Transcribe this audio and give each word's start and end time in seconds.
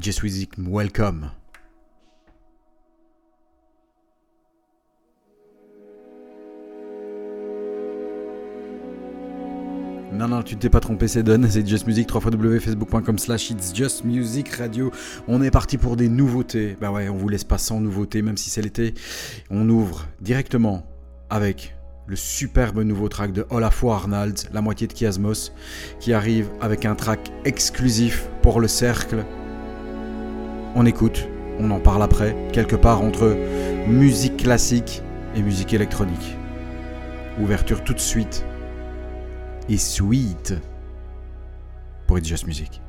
Just 0.00 0.22
Music, 0.22 0.50
welcome. 0.58 1.30
Non, 10.12 10.28
non, 10.28 10.42
tu 10.42 10.56
t'es 10.56 10.70
pas 10.70 10.78
trompé, 10.78 11.08
c'est 11.08 11.24
Don, 11.24 11.42
c'est 11.50 11.66
Just 11.66 11.86
Music, 11.86 12.06
3 12.06 12.20
facebook.com 12.20 13.18
slash 13.18 13.50
It's 13.50 13.74
Just 13.74 14.04
Music 14.04 14.48
Radio. 14.48 14.92
On 15.26 15.42
est 15.42 15.50
parti 15.50 15.76
pour 15.76 15.96
des 15.96 16.08
nouveautés. 16.08 16.76
Bah 16.80 16.92
ouais, 16.92 17.08
on 17.08 17.16
vous 17.16 17.28
laisse 17.28 17.44
pas 17.44 17.58
sans 17.58 17.80
nouveautés, 17.80 18.22
même 18.22 18.36
si 18.36 18.48
c'est 18.48 18.62
l'été. 18.62 18.94
On 19.50 19.68
ouvre 19.68 20.06
directement 20.20 20.86
avec 21.30 21.74
le 22.06 22.16
superbe 22.16 22.80
nouveau 22.80 23.08
track 23.08 23.32
de 23.32 23.44
Olafur 23.50 23.92
Arnald, 23.92 24.38
la 24.52 24.60
moitié 24.60 24.86
de 24.86 24.94
Chiasmos, 24.94 25.52
qui 25.98 26.12
arrive 26.12 26.48
avec 26.60 26.84
un 26.84 26.94
track 26.94 27.32
exclusif 27.44 28.28
pour 28.40 28.60
le 28.60 28.68
cercle. 28.68 29.24
On 30.76 30.86
écoute, 30.86 31.28
on 31.60 31.70
en 31.70 31.78
parle 31.78 32.02
après, 32.02 32.34
quelque 32.52 32.74
part 32.74 33.00
entre 33.00 33.36
musique 33.86 34.38
classique 34.38 35.02
et 35.36 35.42
musique 35.42 35.72
électronique. 35.72 36.36
Ouverture 37.40 37.84
tout 37.84 37.94
de 37.94 38.00
suite 38.00 38.44
et 39.68 39.78
sweet 39.78 40.54
pour 42.08 42.18
It's 42.18 42.26
Just 42.26 42.46
Music. 42.48 42.83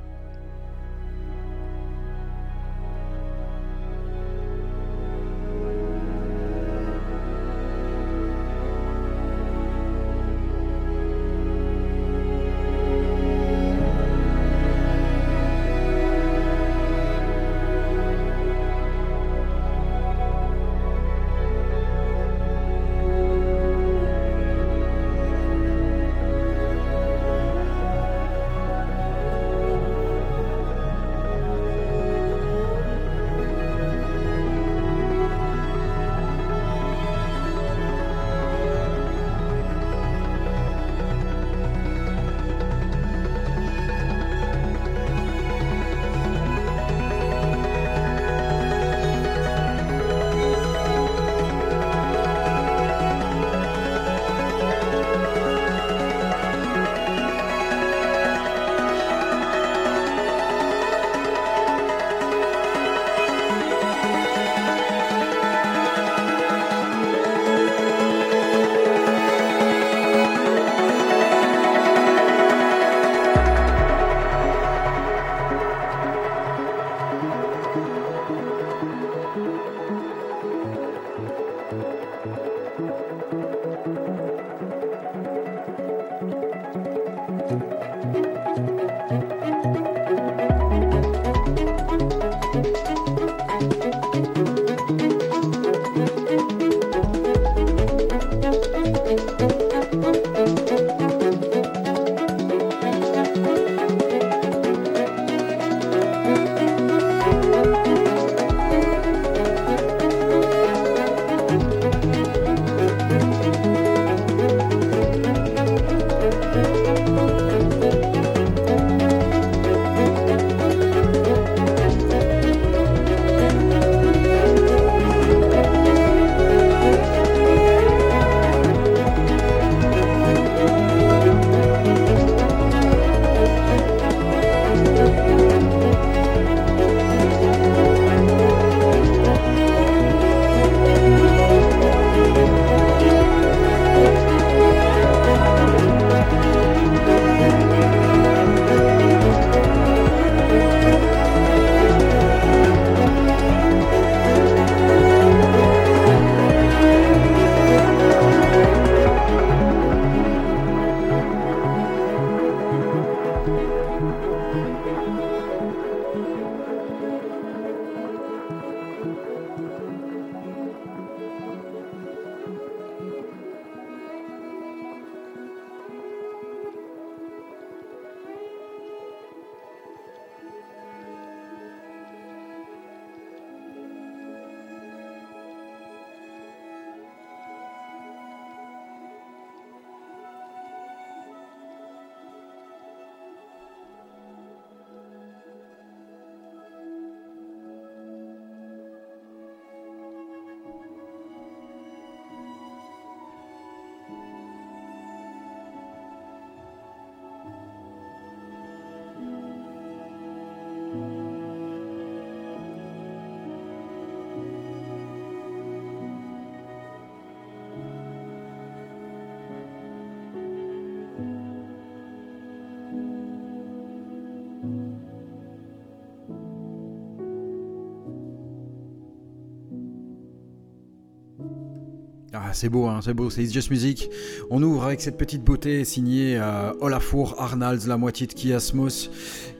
C'est 232.55 232.69
beau, 232.69 232.87
hein, 232.87 233.01
c'est 233.03 233.13
beau, 233.13 233.29
c'est 233.29 233.45
Just 233.45 233.69
Music. 233.69 234.09
On 234.49 234.63
ouvre 234.63 234.85
avec 234.85 235.01
cette 235.01 235.17
petite 235.17 235.43
beauté 235.43 235.83
signée 235.83 236.37
euh, 236.37 236.71
Olafur 236.79 237.35
Arnalds, 237.37 237.85
la 237.87 237.97
moitié 237.97 238.27
de 238.27 238.33
Kiasmos, 238.33 239.09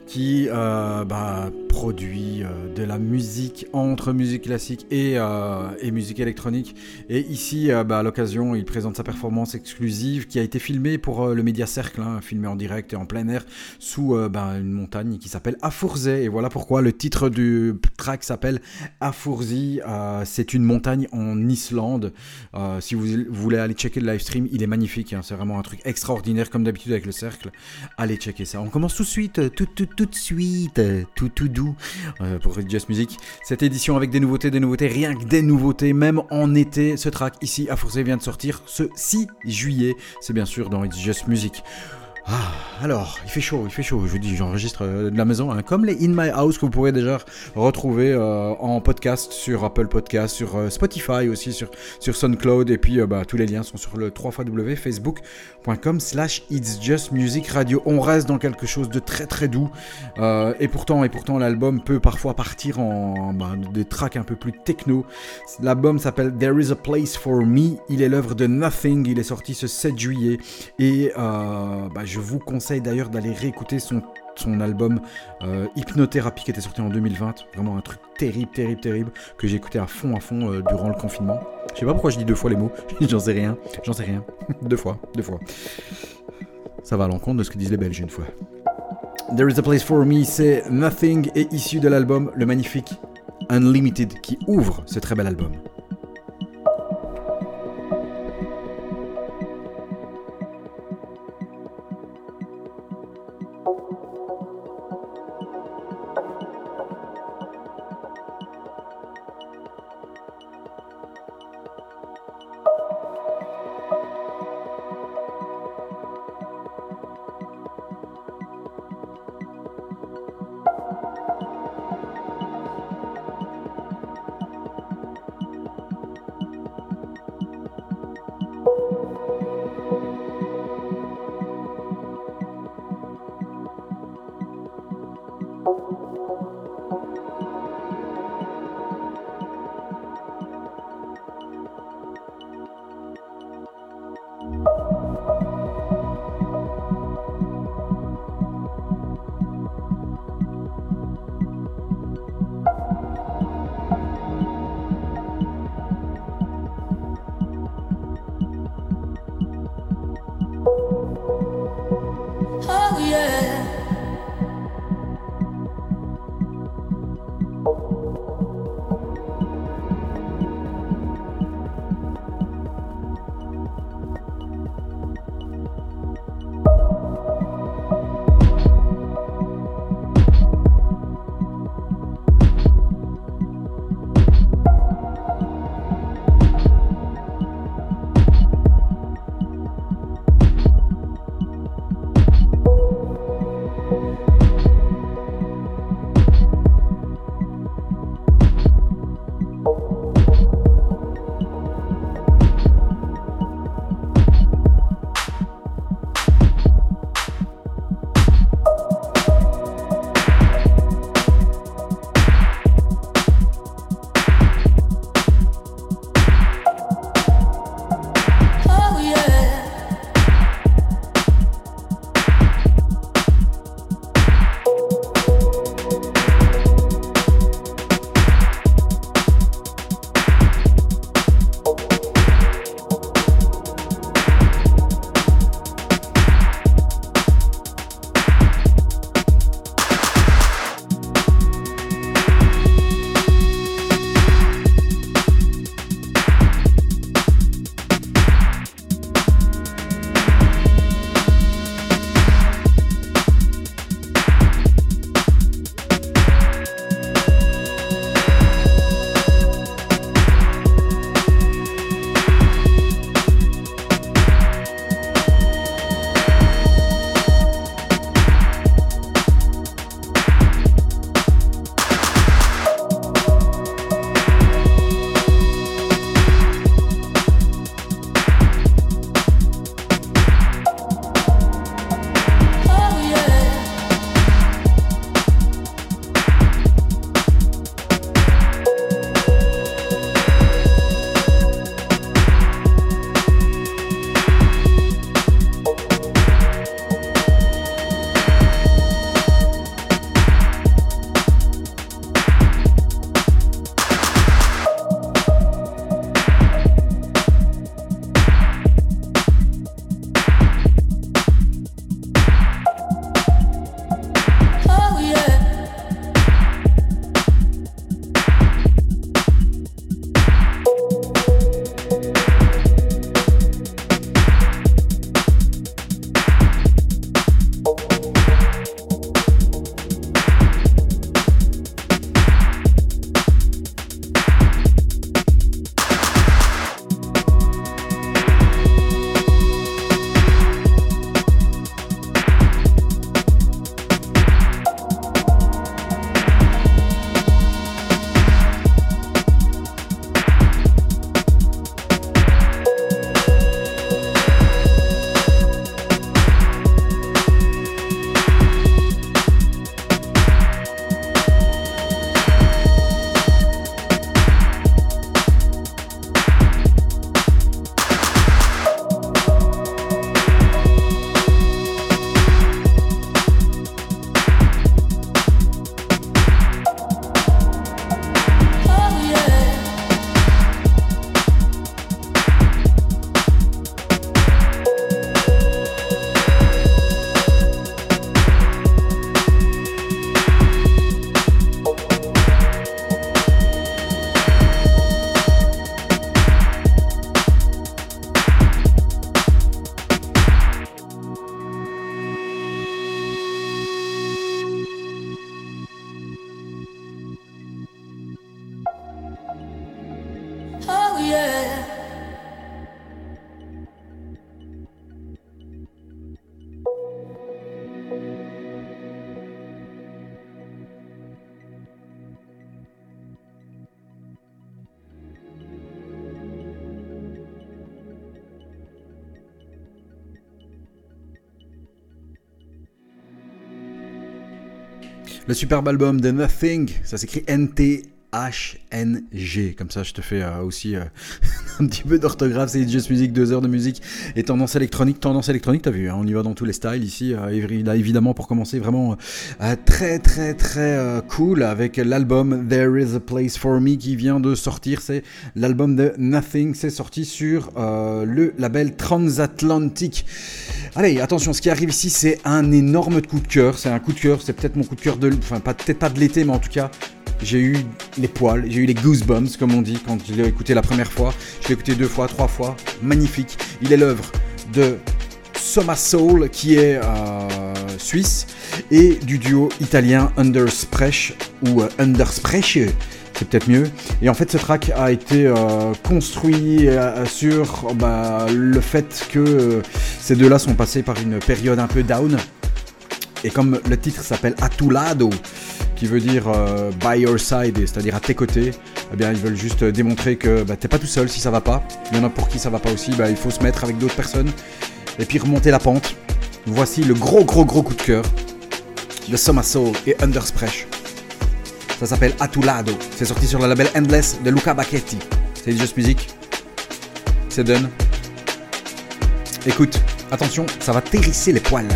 qui 0.06 0.48
euh, 0.48 1.04
bah, 1.04 1.50
produit 1.68 2.42
euh, 2.42 2.72
de 2.74 2.84
la 2.84 2.98
musique 2.98 3.66
entre 3.72 4.12
musique 4.12 4.42
classique 4.42 4.86
et, 4.90 5.14
euh, 5.16 5.70
et 5.80 5.90
musique 5.90 6.20
électronique. 6.20 6.76
Et 7.08 7.20
ici, 7.20 7.70
bah, 7.86 7.98
à 7.98 8.02
l'occasion, 8.02 8.54
il 8.54 8.64
présente 8.64 8.96
sa 8.96 9.02
performance 9.02 9.54
exclusive 9.54 10.26
qui 10.26 10.38
a 10.38 10.42
été 10.42 10.58
filmée 10.58 10.98
pour 10.98 11.28
le 11.28 11.42
Média 11.42 11.66
Cercle, 11.66 12.00
hein, 12.00 12.20
filmée 12.22 12.46
en 12.46 12.56
direct 12.56 12.92
et 12.92 12.96
en 12.96 13.04
plein 13.04 13.28
air 13.28 13.44
sous 13.78 14.16
bah, 14.30 14.54
une 14.58 14.72
montagne 14.72 15.18
qui 15.18 15.28
s'appelle 15.28 15.56
Afourze. 15.62 16.08
Et 16.08 16.28
voilà 16.28 16.48
pourquoi 16.48 16.82
le 16.82 16.92
titre 16.92 17.28
du 17.28 17.74
track 17.96 18.22
s'appelle 18.24 18.60
Afourzi. 19.00 19.80
C'est 20.24 20.54
une 20.54 20.62
montagne 20.62 21.08
en 21.12 21.48
Islande. 21.48 22.12
Si 22.80 22.94
vous, 22.94 23.06
voulez 23.28 23.58
aller 23.58 23.74
checker 23.74 24.00
le 24.00 24.12
live 24.12 24.20
stream, 24.20 24.48
il 24.52 24.62
est 24.62 24.68
magnifique. 24.68 25.12
hein. 25.12 25.20
C'est 25.22 25.34
vraiment 25.34 25.58
un 25.58 25.62
truc 25.62 25.80
extraordinaire, 25.84 26.50
comme 26.50 26.64
d'habitude 26.64 26.92
avec 26.92 27.06
le 27.06 27.12
cercle. 27.12 27.50
Allez 27.96 28.16
checker 28.16 28.44
ça. 28.44 28.60
On 28.60 28.68
commence 28.68 28.94
tout 28.94 29.02
de 29.02 29.08
suite, 29.08 29.40
tout, 29.54 29.95
tout 29.96 30.06
de 30.06 30.14
suite, 30.14 30.80
tout, 31.14 31.30
tout 31.30 31.48
doux 31.48 31.74
euh, 32.20 32.38
pour 32.38 32.56
Just 32.68 32.88
Music. 32.88 33.18
Cette 33.42 33.62
édition 33.62 33.96
avec 33.96 34.10
des 34.10 34.20
nouveautés, 34.20 34.50
des 34.50 34.60
nouveautés, 34.60 34.86
rien 34.86 35.14
que 35.14 35.24
des 35.24 35.42
nouveautés, 35.42 35.92
même 35.94 36.22
en 36.30 36.54
été. 36.54 36.96
Ce 36.96 37.08
track 37.08 37.36
ici, 37.40 37.68
à 37.70 37.76
Forcé, 37.76 38.02
vient 38.02 38.18
de 38.18 38.22
sortir 38.22 38.62
ce 38.66 38.84
6 38.94 39.26
juillet. 39.44 39.94
C'est 40.20 40.34
bien 40.34 40.44
sûr 40.44 40.68
dans 40.68 40.84
It's 40.84 40.98
Just 40.98 41.26
Music. 41.28 41.62
Ah, 42.28 42.56
alors, 42.82 43.18
il 43.24 43.30
fait 43.30 43.40
chaud, 43.40 43.62
il 43.64 43.70
fait 43.70 43.82
chaud. 43.82 44.02
Je 44.04 44.10
vous 44.12 44.18
dis, 44.18 44.36
j'enregistre 44.36 44.84
euh, 44.84 45.10
de 45.10 45.16
la 45.16 45.24
maison, 45.24 45.50
hein, 45.50 45.62
comme 45.62 45.86
les 45.86 46.04
In 46.04 46.08
My 46.08 46.28
House 46.28 46.58
que 46.58 46.66
vous 46.66 46.70
pourrez 46.70 46.92
déjà 46.92 47.18
retrouver 47.54 48.12
euh, 48.12 48.50
en 48.58 48.82
podcast 48.82 49.32
sur 49.32 49.64
Apple 49.64 49.88
Podcast, 49.88 50.34
sur 50.34 50.56
euh, 50.56 50.68
Spotify 50.68 51.28
aussi, 51.30 51.54
sur, 51.54 51.70
sur 52.00 52.14
SoundCloud. 52.14 52.68
Et 52.68 52.76
puis, 52.76 53.00
bah, 53.06 53.24
tous 53.24 53.38
les 53.38 53.46
liens 53.46 53.62
sont 53.62 53.78
sur 53.78 53.96
le 53.96 54.10
3 54.10 54.30
facebook.com 54.30 56.00
slash 56.00 56.42
It's 56.50 56.78
Just 56.82 57.12
Music 57.12 57.46
Radio. 57.46 57.80
On 57.86 58.00
reste 58.00 58.28
dans 58.28 58.38
quelque 58.38 58.66
chose 58.66 58.90
de 58.90 58.98
très 58.98 59.26
très 59.26 59.48
doux. 59.48 59.70
Et 60.60 60.68
pourtant, 60.68 61.04
et 61.04 61.08
pourtant, 61.08 61.38
l'album 61.38 61.80
peut 61.80 62.00
parfois 62.00 62.34
partir 62.34 62.78
en 62.78 63.32
bah, 63.32 63.54
des 63.72 63.84
tracks 63.84 64.16
un 64.16 64.22
peu 64.22 64.36
plus 64.36 64.52
techno. 64.52 65.06
L'album 65.62 65.98
s'appelle 65.98 66.34
There 66.36 66.60
Is 66.60 66.72
a 66.72 66.76
Place 66.76 67.16
for 67.16 67.44
Me. 67.46 67.76
Il 67.88 68.02
est 68.02 68.08
l'œuvre 68.08 68.34
de 68.34 68.46
Nothing. 68.46 69.06
Il 69.08 69.18
est 69.18 69.24
sorti 69.24 69.54
ce 69.54 69.66
7 69.66 69.98
juillet. 69.98 70.38
Et 70.78 71.12
bah, 71.16 72.04
vous 72.20 72.38
conseille 72.38 72.80
d'ailleurs 72.80 73.08
d'aller 73.08 73.32
réécouter 73.32 73.78
son 73.78 74.02
album 74.60 75.00
euh, 75.42 75.66
Hypnothérapie 75.76 76.44
qui 76.44 76.50
était 76.50 76.60
sorti 76.60 76.80
en 76.80 76.88
2020. 76.88 77.46
Vraiment 77.54 77.76
un 77.76 77.80
truc 77.80 77.98
terrible, 78.18 78.50
terrible, 78.52 78.80
terrible 78.80 79.12
que 79.38 79.46
j'ai 79.46 79.56
écouté 79.56 79.78
à 79.78 79.86
fond, 79.86 80.16
à 80.16 80.20
fond 80.20 80.52
euh, 80.52 80.62
durant 80.68 80.88
le 80.88 80.94
confinement. 80.94 81.40
Je 81.74 81.80
sais 81.80 81.86
pas 81.86 81.92
pourquoi 81.92 82.10
je 82.10 82.18
dis 82.18 82.24
deux 82.24 82.34
fois 82.34 82.50
les 82.50 82.56
mots. 82.56 82.72
J'en 83.00 83.18
sais 83.18 83.32
rien. 83.32 83.56
J'en 83.84 83.92
sais 83.92 84.04
rien. 84.04 84.24
deux 84.62 84.76
fois, 84.76 84.98
deux 85.14 85.22
fois. 85.22 85.40
Ça 86.82 86.96
va 86.96 87.04
à 87.04 87.08
l'encontre 87.08 87.38
de 87.38 87.42
ce 87.42 87.50
que 87.50 87.58
disent 87.58 87.70
les 87.70 87.76
Belges 87.76 88.00
une 88.00 88.10
fois. 88.10 88.24
There 89.36 89.50
is 89.50 89.58
a 89.58 89.62
place 89.62 89.82
for 89.82 90.04
me, 90.06 90.22
c'est 90.22 90.70
Nothing 90.70 91.30
est 91.34 91.52
issu 91.52 91.80
de 91.80 91.88
l'album 91.88 92.30
le 92.34 92.46
magnifique 92.46 92.94
Unlimited 93.48 94.20
qui 94.20 94.38
ouvre 94.46 94.82
ce 94.86 95.00
très 95.00 95.14
bel 95.14 95.26
album. 95.26 95.52
Le 435.28 435.34
superbe 435.34 435.66
album 435.66 436.00
de 436.00 436.12
Nothing, 436.12 436.70
ça 436.84 436.96
s'écrit 436.98 437.24
NT 437.28 437.82
HNG. 438.16 439.54
Comme 439.56 439.70
ça, 439.70 439.82
je 439.82 439.92
te 439.92 440.00
fais 440.00 440.22
euh, 440.22 440.40
aussi 440.40 440.76
euh, 440.76 440.84
un 441.60 441.66
petit 441.66 441.82
peu 441.82 441.98
d'orthographe. 441.98 442.50
C'est 442.50 442.68
Just 442.68 442.90
Music, 442.90 443.12
deux 443.12 443.32
heures 443.32 443.40
de 443.40 443.48
musique 443.48 443.82
et 444.14 444.22
tendance 444.22 444.56
électronique. 444.56 445.00
Tendance 445.00 445.28
électronique, 445.28 445.62
t'as 445.62 445.70
vu, 445.70 445.88
hein, 445.88 445.96
on 445.98 446.06
y 446.06 446.12
va 446.12 446.22
dans 446.22 446.34
tous 446.34 446.44
les 446.44 446.52
styles 446.52 446.84
ici. 446.84 447.14
Euh, 447.14 447.62
là, 447.64 447.76
évidemment, 447.76 448.14
pour 448.14 448.26
commencer, 448.28 448.58
vraiment 448.58 448.96
euh, 449.40 449.56
très, 449.64 449.98
très, 449.98 450.34
très 450.34 451.02
cool 451.08 451.42
avec 451.42 451.76
l'album 451.76 452.46
There 452.48 452.80
is 452.80 452.94
a 452.94 453.00
Place 453.00 453.36
for 453.36 453.60
Me 453.60 453.76
qui 453.76 453.96
vient 453.96 454.20
de 454.20 454.34
sortir. 454.34 454.80
C'est 454.80 455.02
l'album 455.34 455.76
de 455.76 455.92
Nothing. 455.98 456.54
C'est 456.54 456.70
sorti 456.70 457.04
sur 457.04 457.50
le 457.56 458.34
label 458.38 458.76
Transatlantic. 458.76 460.06
Allez, 460.74 461.00
attention, 461.00 461.32
ce 461.32 461.40
qui 461.40 461.50
arrive 461.50 461.70
ici, 461.70 461.90
c'est 461.90 462.18
un 462.24 462.52
énorme 462.52 463.00
coup 463.02 463.20
de 463.20 463.26
cœur. 463.26 463.58
C'est 463.58 463.70
un 463.70 463.78
coup 463.78 463.92
de 463.92 463.98
cœur, 463.98 464.20
c'est 464.22 464.32
peut-être 464.32 464.56
mon 464.56 464.64
coup 464.64 464.74
de 464.74 464.80
cœur 464.80 464.96
de. 464.96 465.10
Enfin, 465.18 465.40
peut-être 465.40 465.78
pas 465.78 465.88
de 465.88 465.98
l'été, 465.98 466.24
mais 466.24 466.32
en 466.32 466.38
tout 466.38 466.50
cas, 466.50 466.70
j'ai 467.22 467.40
eu 467.40 467.56
les 467.98 468.08
poils, 468.08 468.44
j'ai 468.48 468.60
eu 468.60 468.66
les 468.66 468.74
goosebumps, 468.74 469.36
comme 469.38 469.54
on 469.54 469.62
dit, 469.62 469.78
quand 469.84 469.98
je 470.06 470.14
l'ai 470.14 470.28
écouté 470.28 470.54
la 470.54 470.62
première 470.62 470.90
fois. 470.90 471.14
Je 471.42 471.48
l'ai 471.48 471.54
écouté 471.54 471.74
deux 471.74 471.88
fois, 471.88 472.08
trois 472.08 472.28
fois. 472.28 472.56
Magnifique. 472.82 473.38
Il 473.62 473.72
est 473.72 473.76
l'œuvre 473.76 474.04
de 474.52 474.76
Soma 475.34 475.76
Soul, 475.76 476.28
qui 476.30 476.54
est 476.54 476.80
euh, 476.82 477.54
suisse, 477.78 478.26
et 478.70 478.94
du 479.02 479.18
duo 479.18 479.48
italien 479.60 480.12
Underspreche, 480.16 481.14
ou 481.46 481.62
euh, 481.62 481.68
Underspreche, 481.78 482.58
c'est 483.14 483.28
peut-être 483.28 483.48
mieux. 483.48 483.64
Et 484.02 484.08
en 484.08 484.14
fait, 484.14 484.30
ce 484.30 484.36
track 484.36 484.70
a 484.76 484.92
été 484.92 485.26
euh, 485.26 485.34
construit 485.82 486.68
euh, 486.68 487.06
sur 487.06 487.74
bah, 487.74 488.26
le 488.32 488.60
fait 488.60 489.06
que 489.10 489.62
ces 490.00 490.16
deux-là 490.16 490.38
sont 490.38 490.54
passés 490.54 490.82
par 490.82 491.00
une 491.00 491.18
période 491.18 491.58
un 491.58 491.66
peu 491.66 491.82
down. 491.82 492.16
Et 493.24 493.30
comme 493.30 493.60
le 493.68 493.76
titre 493.76 494.02
s'appelle 494.02 494.34
Atulado, 494.40 495.10
qui 495.74 495.86
veut 495.86 496.00
dire 496.00 496.28
euh, 496.28 496.70
by 496.80 497.00
your 497.00 497.18
side, 497.18 497.58
c'est-à-dire 497.58 497.94
à 497.94 498.00
tes 498.00 498.14
côtés, 498.14 498.52
eh 498.92 498.96
bien 498.96 499.10
ils 499.10 499.18
veulent 499.18 499.36
juste 499.36 499.64
démontrer 499.64 500.16
que 500.16 500.42
bah, 500.42 500.56
t'es 500.56 500.68
pas 500.68 500.78
tout 500.78 500.86
seul 500.86 501.08
si 501.08 501.20
ça 501.20 501.30
va 501.30 501.40
pas. 501.40 501.62
Il 501.90 501.98
y 501.98 502.00
en 502.00 502.04
a 502.04 502.10
pour 502.10 502.28
qui 502.28 502.38
ça 502.38 502.50
va 502.50 502.58
pas 502.58 502.70
aussi, 502.70 502.92
bah, 502.92 503.10
il 503.10 503.16
faut 503.16 503.30
se 503.30 503.42
mettre 503.42 503.64
avec 503.64 503.78
d'autres 503.78 503.96
personnes 503.96 504.30
et 504.98 505.04
puis 505.04 505.18
remonter 505.18 505.50
la 505.50 505.58
pente. 505.58 505.96
Voici 506.46 506.84
le 506.84 506.94
gros 506.94 507.24
gros 507.24 507.44
gros 507.44 507.62
coup 507.62 507.74
de 507.74 507.82
cœur 507.82 508.04
de 509.08 509.16
Soma 509.16 509.42
Soul 509.42 509.72
et 509.86 509.96
Underspreche. 510.00 510.66
Ça 511.78 511.86
s'appelle 511.86 512.14
Atulado. 512.20 512.72
C'est 512.96 513.04
sorti 513.04 513.26
sur 513.26 513.40
le 513.40 513.46
label 513.46 513.68
Endless 513.76 514.18
de 514.24 514.30
Luca 514.30 514.54
Bacchetti. 514.54 514.98
C'est 515.44 515.52
Just 515.52 515.76
Music. 515.76 516.08
C'est 517.28 517.44
done. 517.44 517.68
Écoute, 519.46 519.78
attention, 520.10 520.46
ça 520.58 520.72
va 520.72 520.80
terrisser 520.80 521.32
les 521.32 521.40
poils. 521.40 521.68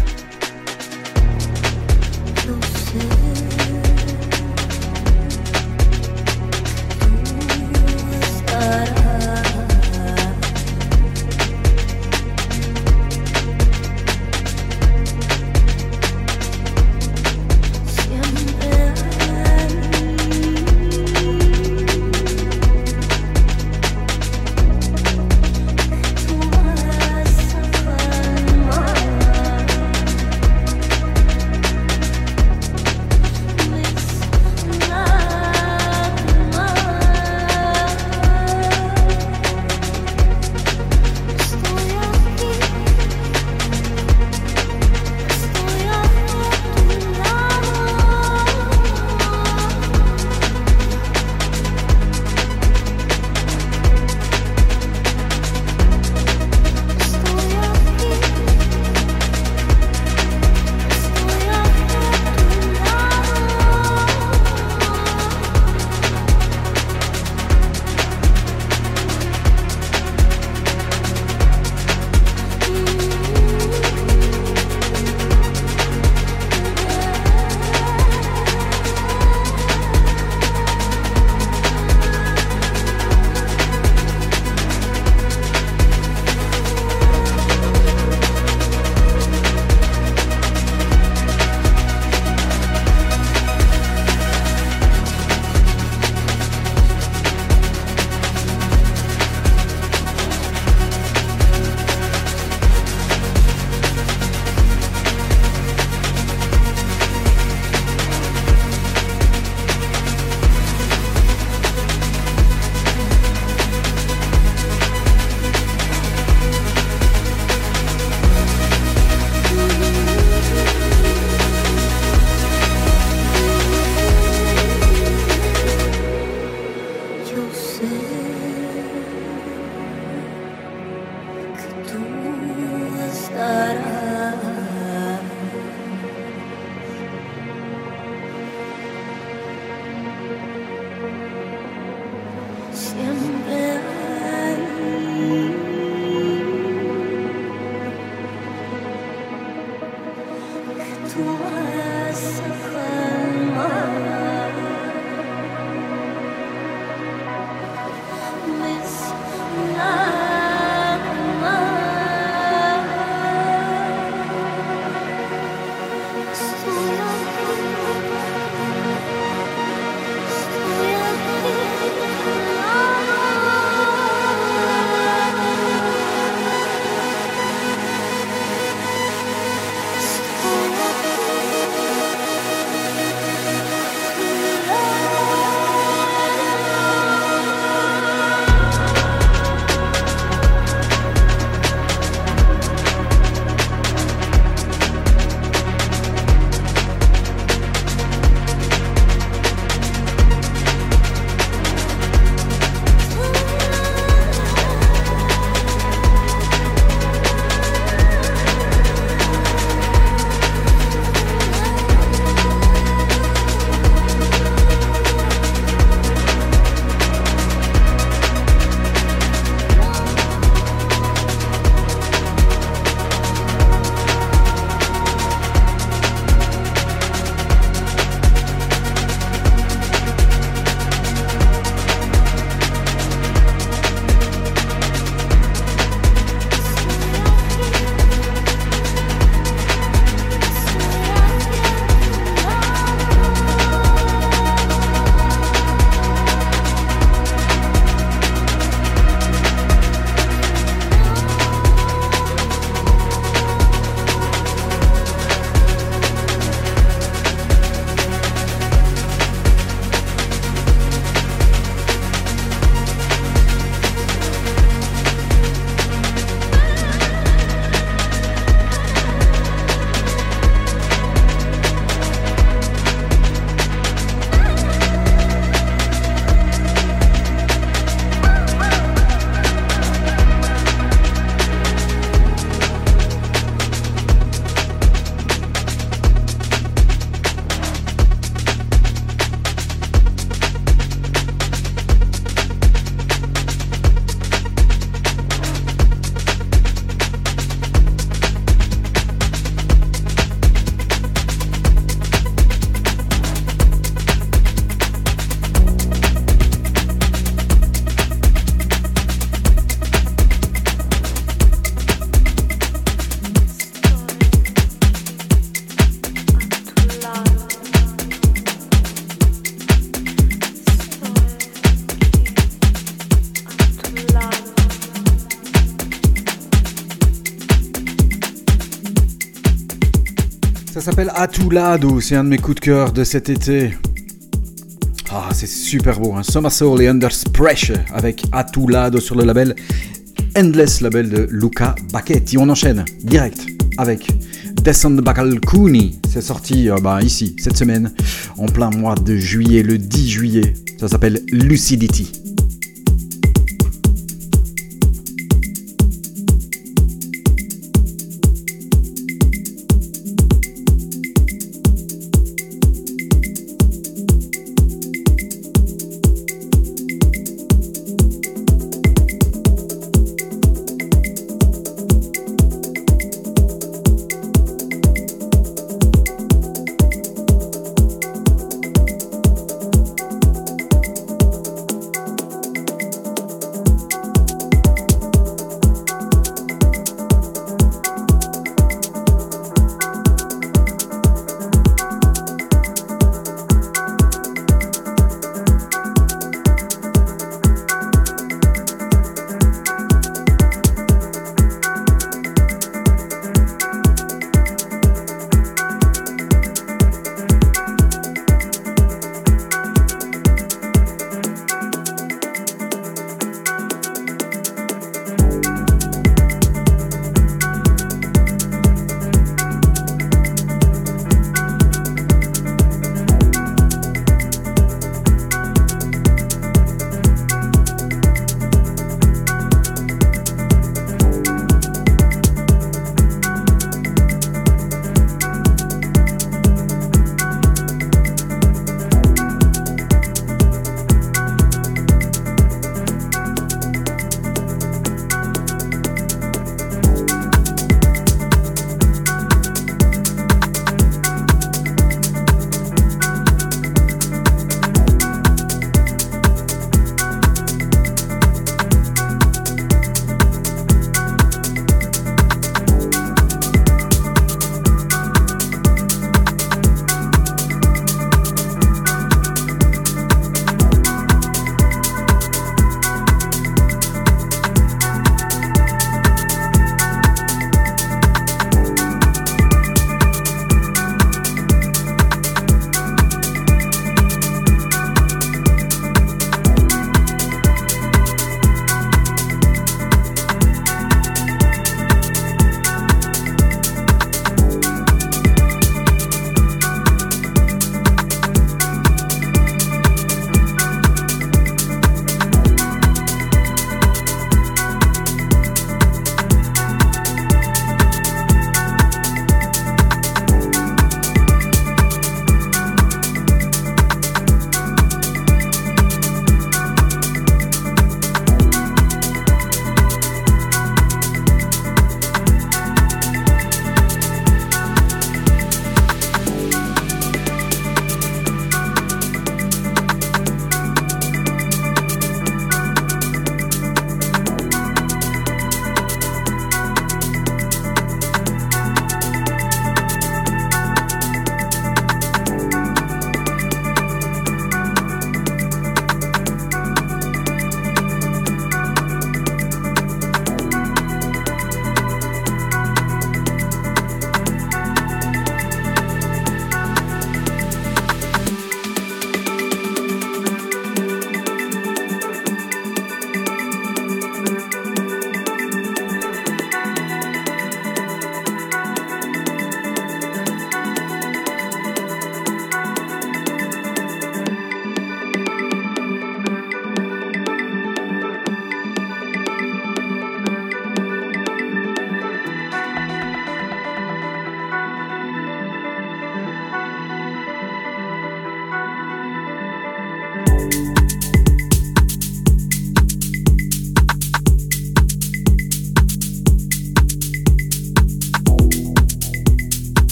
S'appelle 330.90 331.12
Atulado, 331.14 332.00
c'est 332.00 332.16
un 332.16 332.24
de 332.24 332.30
mes 332.30 332.38
coups 332.38 332.56
de 332.56 332.60
cœur 332.60 332.92
de 332.92 333.04
cet 333.04 333.28
été. 333.28 333.78
Ah, 335.08 335.28
c'est 335.32 335.46
super 335.46 336.00
beau, 336.00 336.14
hein. 336.14 336.24
Summer 336.24 336.50
Soul 336.50 336.82
et 336.82 336.88
Under 336.88 337.10
Pressure 337.32 337.78
avec 337.94 338.24
Atulado 338.32 338.98
sur 338.98 339.14
le 339.14 339.24
label 339.24 339.54
Endless, 340.36 340.80
label 340.80 341.08
de 341.08 341.28
Luca 341.30 341.76
Bacchetti. 341.92 342.38
On 342.38 342.48
enchaîne 342.48 342.84
direct 343.04 343.46
avec 343.78 344.08
Descend 344.64 345.00
Kuni. 345.46 346.00
C'est 346.08 346.22
sorti 346.22 346.68
euh, 346.68 346.76
bah, 346.82 347.00
ici, 347.02 347.36
cette 347.38 347.56
semaine, 347.56 347.92
en 348.36 348.46
plein 348.46 348.70
mois 348.70 348.96
de 348.96 349.14
juillet, 349.14 349.62
le 349.62 349.78
10 349.78 350.08
juillet. 350.10 350.54
Ça 350.80 350.88
s'appelle 350.88 351.20
Lucidity. 351.30 352.19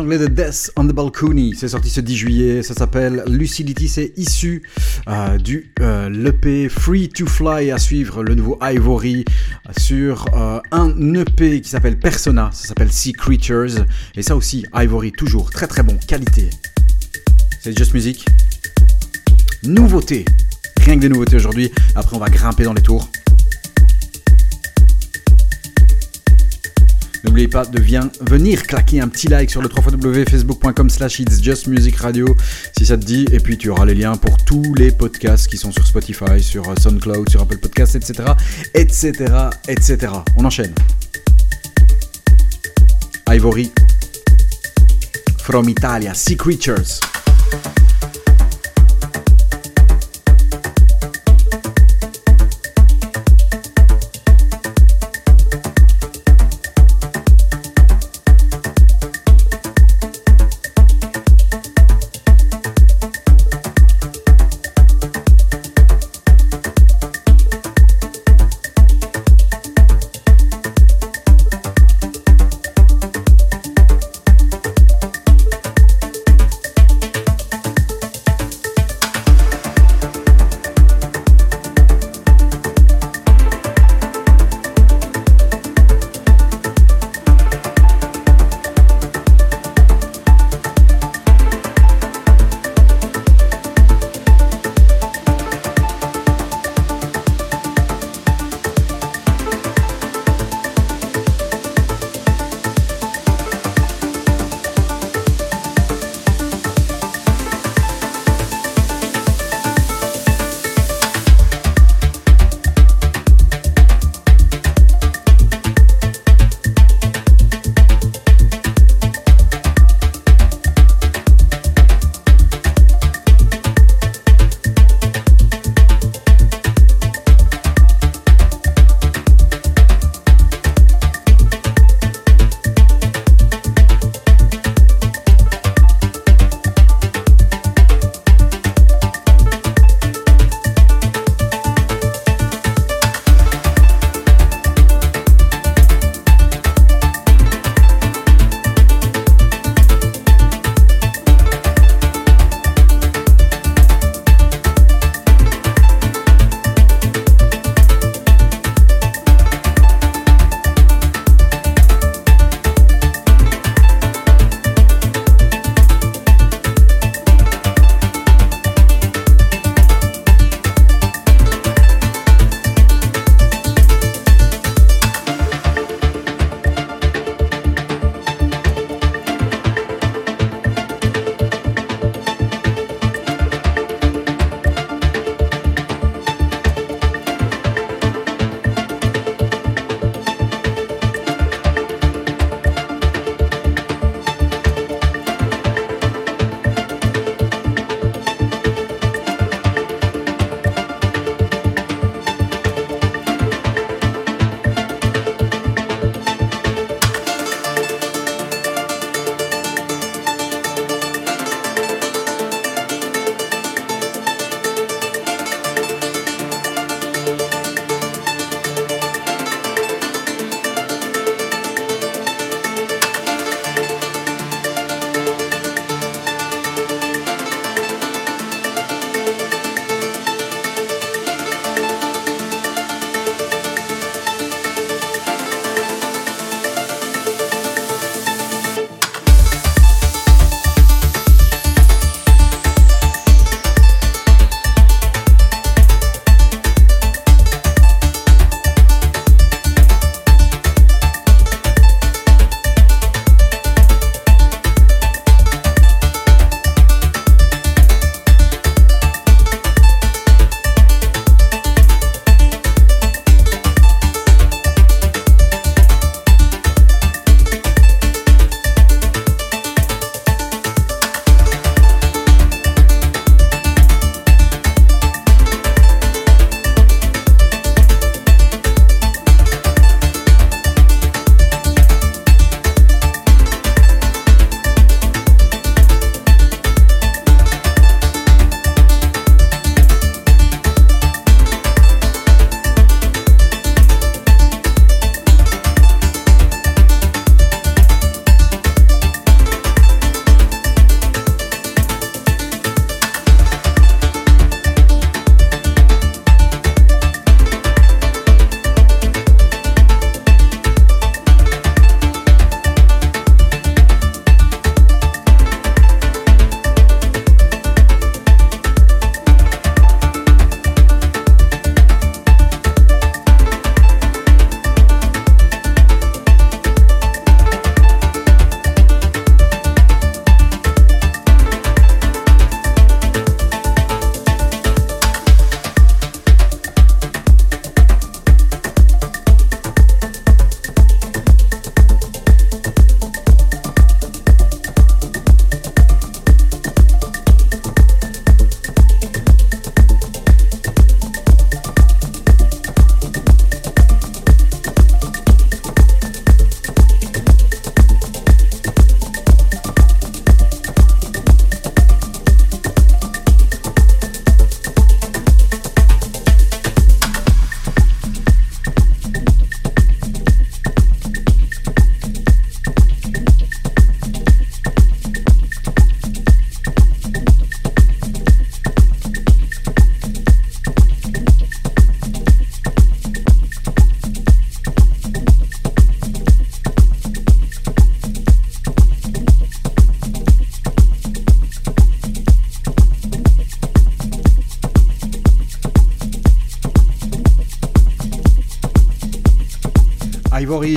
Anglais 0.00 0.16
de 0.16 0.28
Death 0.28 0.72
on 0.76 0.86
the 0.86 0.94
Balcony, 0.94 1.54
c'est 1.54 1.68
sorti 1.68 1.90
ce 1.90 2.00
10 2.00 2.16
juillet, 2.16 2.62
ça 2.62 2.72
s'appelle 2.72 3.22
Lucidity, 3.26 3.86
c'est 3.86 4.14
issu 4.16 4.62
euh, 5.08 5.36
du 5.36 5.74
euh, 5.80 6.08
l'EP 6.08 6.70
Free 6.70 7.10
to 7.10 7.26
Fly 7.26 7.70
à 7.70 7.76
suivre, 7.76 8.22
le 8.22 8.34
nouveau 8.34 8.58
Ivory 8.62 9.26
sur 9.76 10.24
euh, 10.34 10.58
un 10.70 11.14
EP 11.14 11.60
qui 11.60 11.68
s'appelle 11.68 11.98
Persona, 11.98 12.48
ça 12.54 12.68
s'appelle 12.68 12.90
Sea 12.90 13.12
Creatures, 13.12 13.84
et 14.16 14.22
ça 14.22 14.36
aussi, 14.36 14.64
Ivory, 14.74 15.12
toujours 15.12 15.50
très 15.50 15.66
très 15.66 15.82
bon, 15.82 15.98
qualité. 16.06 16.48
C'est 17.60 17.76
Just 17.76 17.92
Music. 17.92 18.24
Nouveauté, 19.64 20.24
rien 20.80 20.96
que 20.96 21.00
des 21.00 21.10
nouveautés 21.10 21.36
aujourd'hui, 21.36 21.70
après 21.94 22.16
on 22.16 22.20
va 22.20 22.30
grimper 22.30 22.64
dans 22.64 22.72
les 22.72 22.82
tours. 22.82 23.06
Pas 27.48 27.64
de 27.64 27.80
venir 27.80 28.62
claquer 28.64 29.00
un 29.00 29.08
petit 29.08 29.26
like 29.26 29.50
sur 29.50 29.62
le 29.62 29.68
www.facebook.com 29.68 30.90
slash 30.90 31.20
it's 31.20 31.42
just 31.42 31.66
music 31.68 31.96
radio 31.96 32.26
si 32.76 32.84
ça 32.86 32.98
te 32.98 33.04
dit. 33.04 33.26
Et 33.32 33.40
puis 33.40 33.56
tu 33.56 33.70
auras 33.70 33.86
les 33.86 33.94
liens 33.94 34.16
pour 34.16 34.36
tous 34.44 34.74
les 34.74 34.90
podcasts 34.90 35.48
qui 35.48 35.56
sont 35.56 35.72
sur 35.72 35.86
Spotify, 35.86 36.42
sur 36.42 36.68
euh, 36.68 36.74
SoundCloud, 36.78 37.30
sur 37.30 37.40
Apple 37.40 37.58
Podcasts, 37.58 37.94
etc. 37.94 38.32
etc. 38.74 39.12
etc. 39.68 40.12
On 40.36 40.44
enchaîne. 40.44 40.74
Ivory. 43.28 43.72
From 45.38 45.68
Italia, 45.68 46.12
Sea 46.14 46.36
Creatures. 46.36 47.09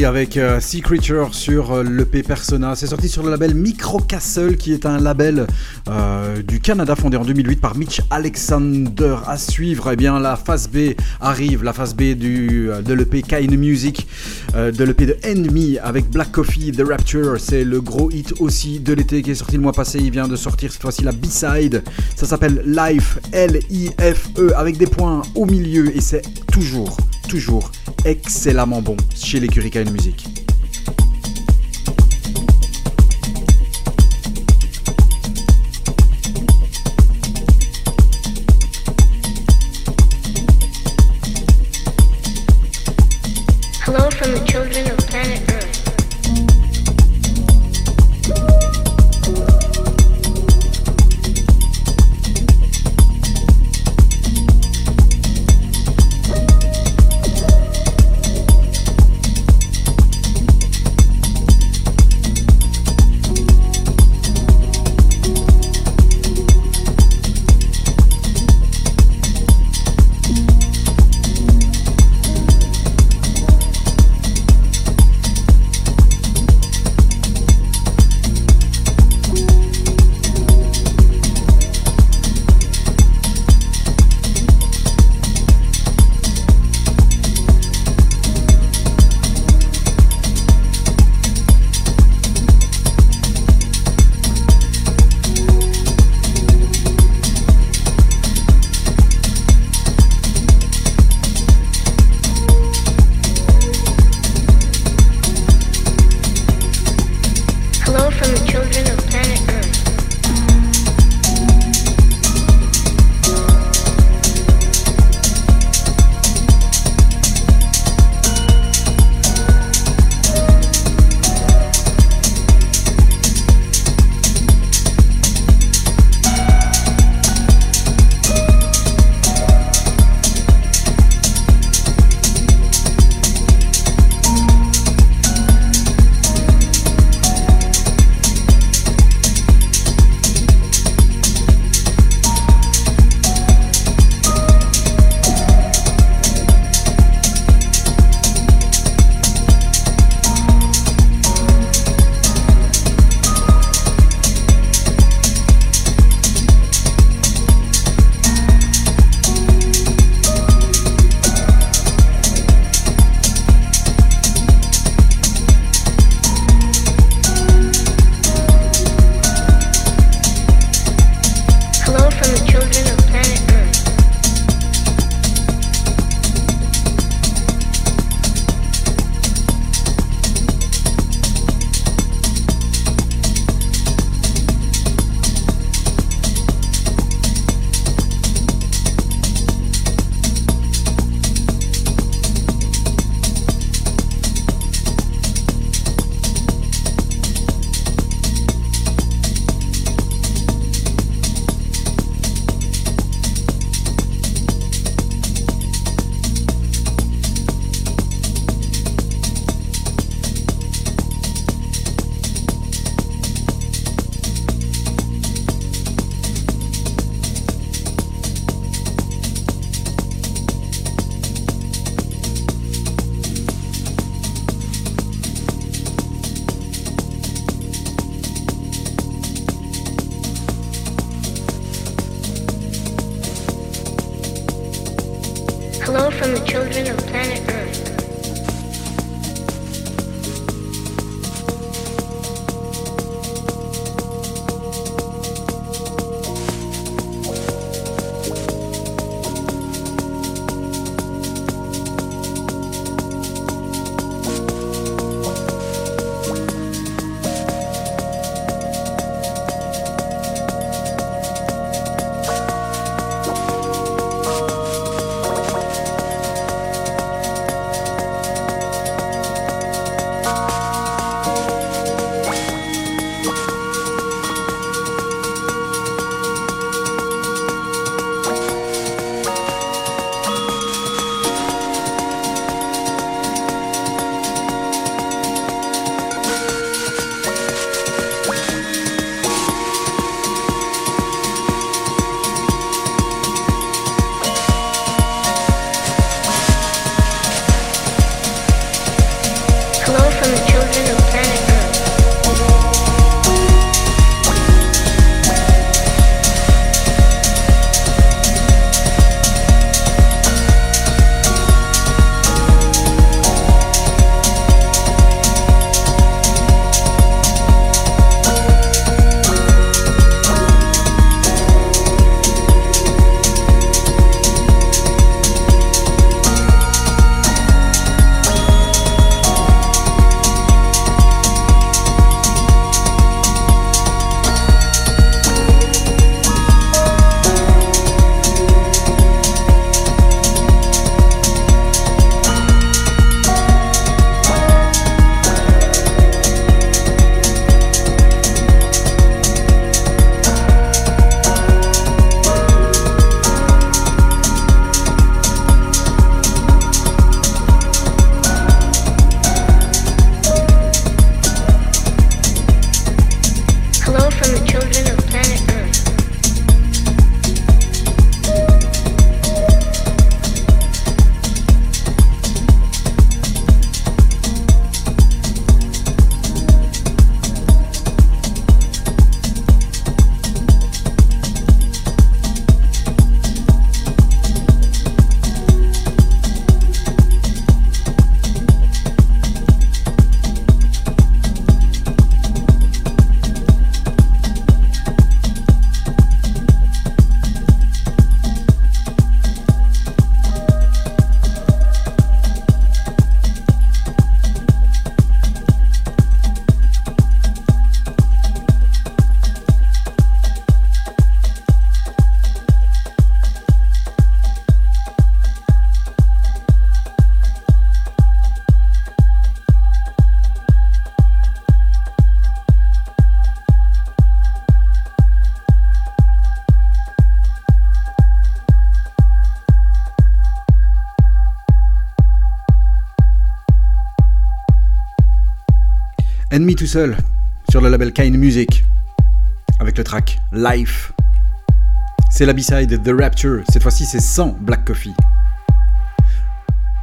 Avec 0.04 0.36
euh, 0.36 0.60
Sea 0.60 0.82
Creature 0.82 1.34
sur 1.34 1.72
euh, 1.72 1.84
l'EP 1.84 2.24
Persona. 2.24 2.76
C'est 2.76 2.88
sorti 2.88 3.08
sur 3.08 3.24
le 3.24 3.32
label 3.32 3.56
Micro 3.56 4.00
Castle, 4.00 4.58
qui 4.58 4.74
est 4.74 4.86
un 4.86 5.00
label 5.00 5.48
euh, 5.88 6.42
du 6.42 6.60
Canada 6.60 6.96
fondé 6.96 7.16
en 7.16 7.24
2008 7.24 7.62
par 7.62 7.78
Mitch 7.78 8.02
Alexander. 8.10 9.16
À 9.26 9.38
suivre, 9.38 9.92
eh 9.94 9.96
bien, 9.96 10.20
la 10.20 10.36
phase 10.36 10.68
B 10.68 10.96
arrive, 11.22 11.64
la 11.64 11.72
phase 11.72 11.96
B 11.96 12.16
du, 12.16 12.70
de 12.84 12.94
l'EP 12.94 13.22
Kind 13.22 13.58
Music, 13.58 14.08
de 14.56 14.84
l'EP 14.84 15.06
de 15.06 15.16
Enemy 15.24 15.78
avec 15.80 16.10
Black 16.10 16.32
Coffee, 16.32 16.72
The 16.72 16.84
Rapture. 16.86 17.36
C'est 17.40 17.64
le 17.64 17.80
gros 17.80 18.12
hit 18.12 18.34
aussi 18.40 18.80
de 18.80 18.94
l'été 18.94 19.22
qui 19.22 19.32
est 19.32 19.36
sorti 19.36 19.56
le 19.56 19.62
mois 19.62 19.74
passé. 19.74 20.00
Il 20.00 20.12
vient 20.12 20.28
de 20.28 20.36
sortir 20.36 20.72
cette 20.72 20.82
fois-ci 20.82 21.04
la 21.04 21.14
B-side. 21.14 21.84
Ça 22.16 22.26
s'appelle 22.26 22.62
Life, 22.66 23.20
L-I-F-E, 23.32 24.54
avec 24.56 24.78
des 24.78 24.88
points 24.88 25.22
au 25.36 25.46
milieu 25.46 25.96
et 25.96 26.02
c'est 26.02 26.24
toujours, 26.52 26.98
toujours 27.30 27.72
excellemment 28.06 28.82
bon 28.82 28.98
chez 29.16 29.40
les 29.40 29.48
Curricane 29.48 29.90
Music. 29.92 30.33
Ennemi 436.34 436.56
tout 436.56 436.66
seul 436.66 436.98
sur 437.48 437.62
le 437.62 437.70
label 437.70 437.94
Kind 437.94 438.18
Music 438.18 438.64
avec 439.60 439.78
le 439.78 439.84
track 439.84 440.18
Life. 440.32 440.92
C'est 442.10 442.26
la 442.26 442.34
B-side 442.34 442.82
The 442.82 442.90
Rapture. 443.00 443.44
Cette 443.50 443.62
fois-ci, 443.62 443.86
c'est 443.86 444.00
sans 444.00 444.36
Black 444.42 444.66
Coffee. 444.66 444.96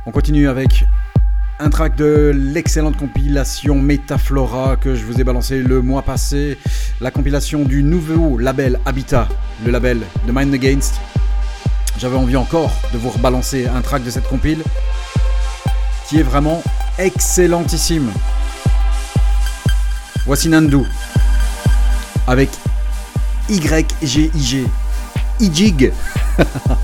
On 0.07 0.13
continue 0.13 0.49
avec 0.49 0.87
un 1.59 1.69
track 1.69 1.97
de 1.97 2.31
l'excellente 2.33 2.97
compilation 2.97 3.75
Metaflora 3.75 4.77
que 4.77 4.95
je 4.95 5.05
vous 5.05 5.21
ai 5.21 5.25
balancé 5.25 5.61
le 5.61 5.83
mois 5.83 6.03
passé. 6.03 6.57
La 7.01 7.11
compilation 7.11 7.65
du 7.65 7.83
nouveau 7.83 8.39
label 8.39 8.79
Habitat, 8.87 9.27
le 9.65 9.73
label 9.73 9.99
de 10.29 10.33
Mind 10.33 10.55
Against. 10.55 11.01
J'avais 11.99 12.17
envie 12.17 12.37
encore 12.37 12.81
de 12.93 12.99
vous 12.99 13.11
rebalancer 13.11 13.67
un 13.67 13.81
track 13.81 14.05
de 14.05 14.11
cette 14.11 14.29
compile 14.29 14.63
qui 16.09 16.21
est 16.21 16.23
vraiment 16.23 16.63
excellentissime. 16.99 18.13
Voici 20.31 20.49
Nandu 20.49 20.77
avec 22.29 22.51
YGIG. 23.49 24.69
Ijig. 25.41 25.93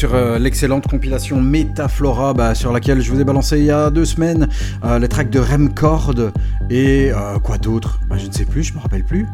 sur 0.00 0.14
euh, 0.14 0.38
l'excellente 0.38 0.86
compilation 0.88 1.42
Metaflora 1.42 2.32
bah, 2.32 2.54
sur 2.54 2.72
laquelle 2.72 3.02
je 3.02 3.12
vous 3.12 3.20
ai 3.20 3.24
balancé 3.24 3.58
il 3.58 3.66
y 3.66 3.70
a 3.70 3.90
deux 3.90 4.06
semaines 4.06 4.48
euh, 4.82 4.98
les 4.98 5.08
tracks 5.08 5.28
de 5.28 5.38
Remcord 5.38 6.14
et 6.70 7.12
euh, 7.12 7.38
quoi 7.38 7.58
d'autre? 7.58 8.00
Bah, 8.08 8.16
Je 8.16 8.26
ne 8.26 8.32
sais 8.32 8.46
plus, 8.46 8.62
je 8.62 8.72
me 8.72 8.78
rappelle 8.78 9.04
plus. 9.04 9.26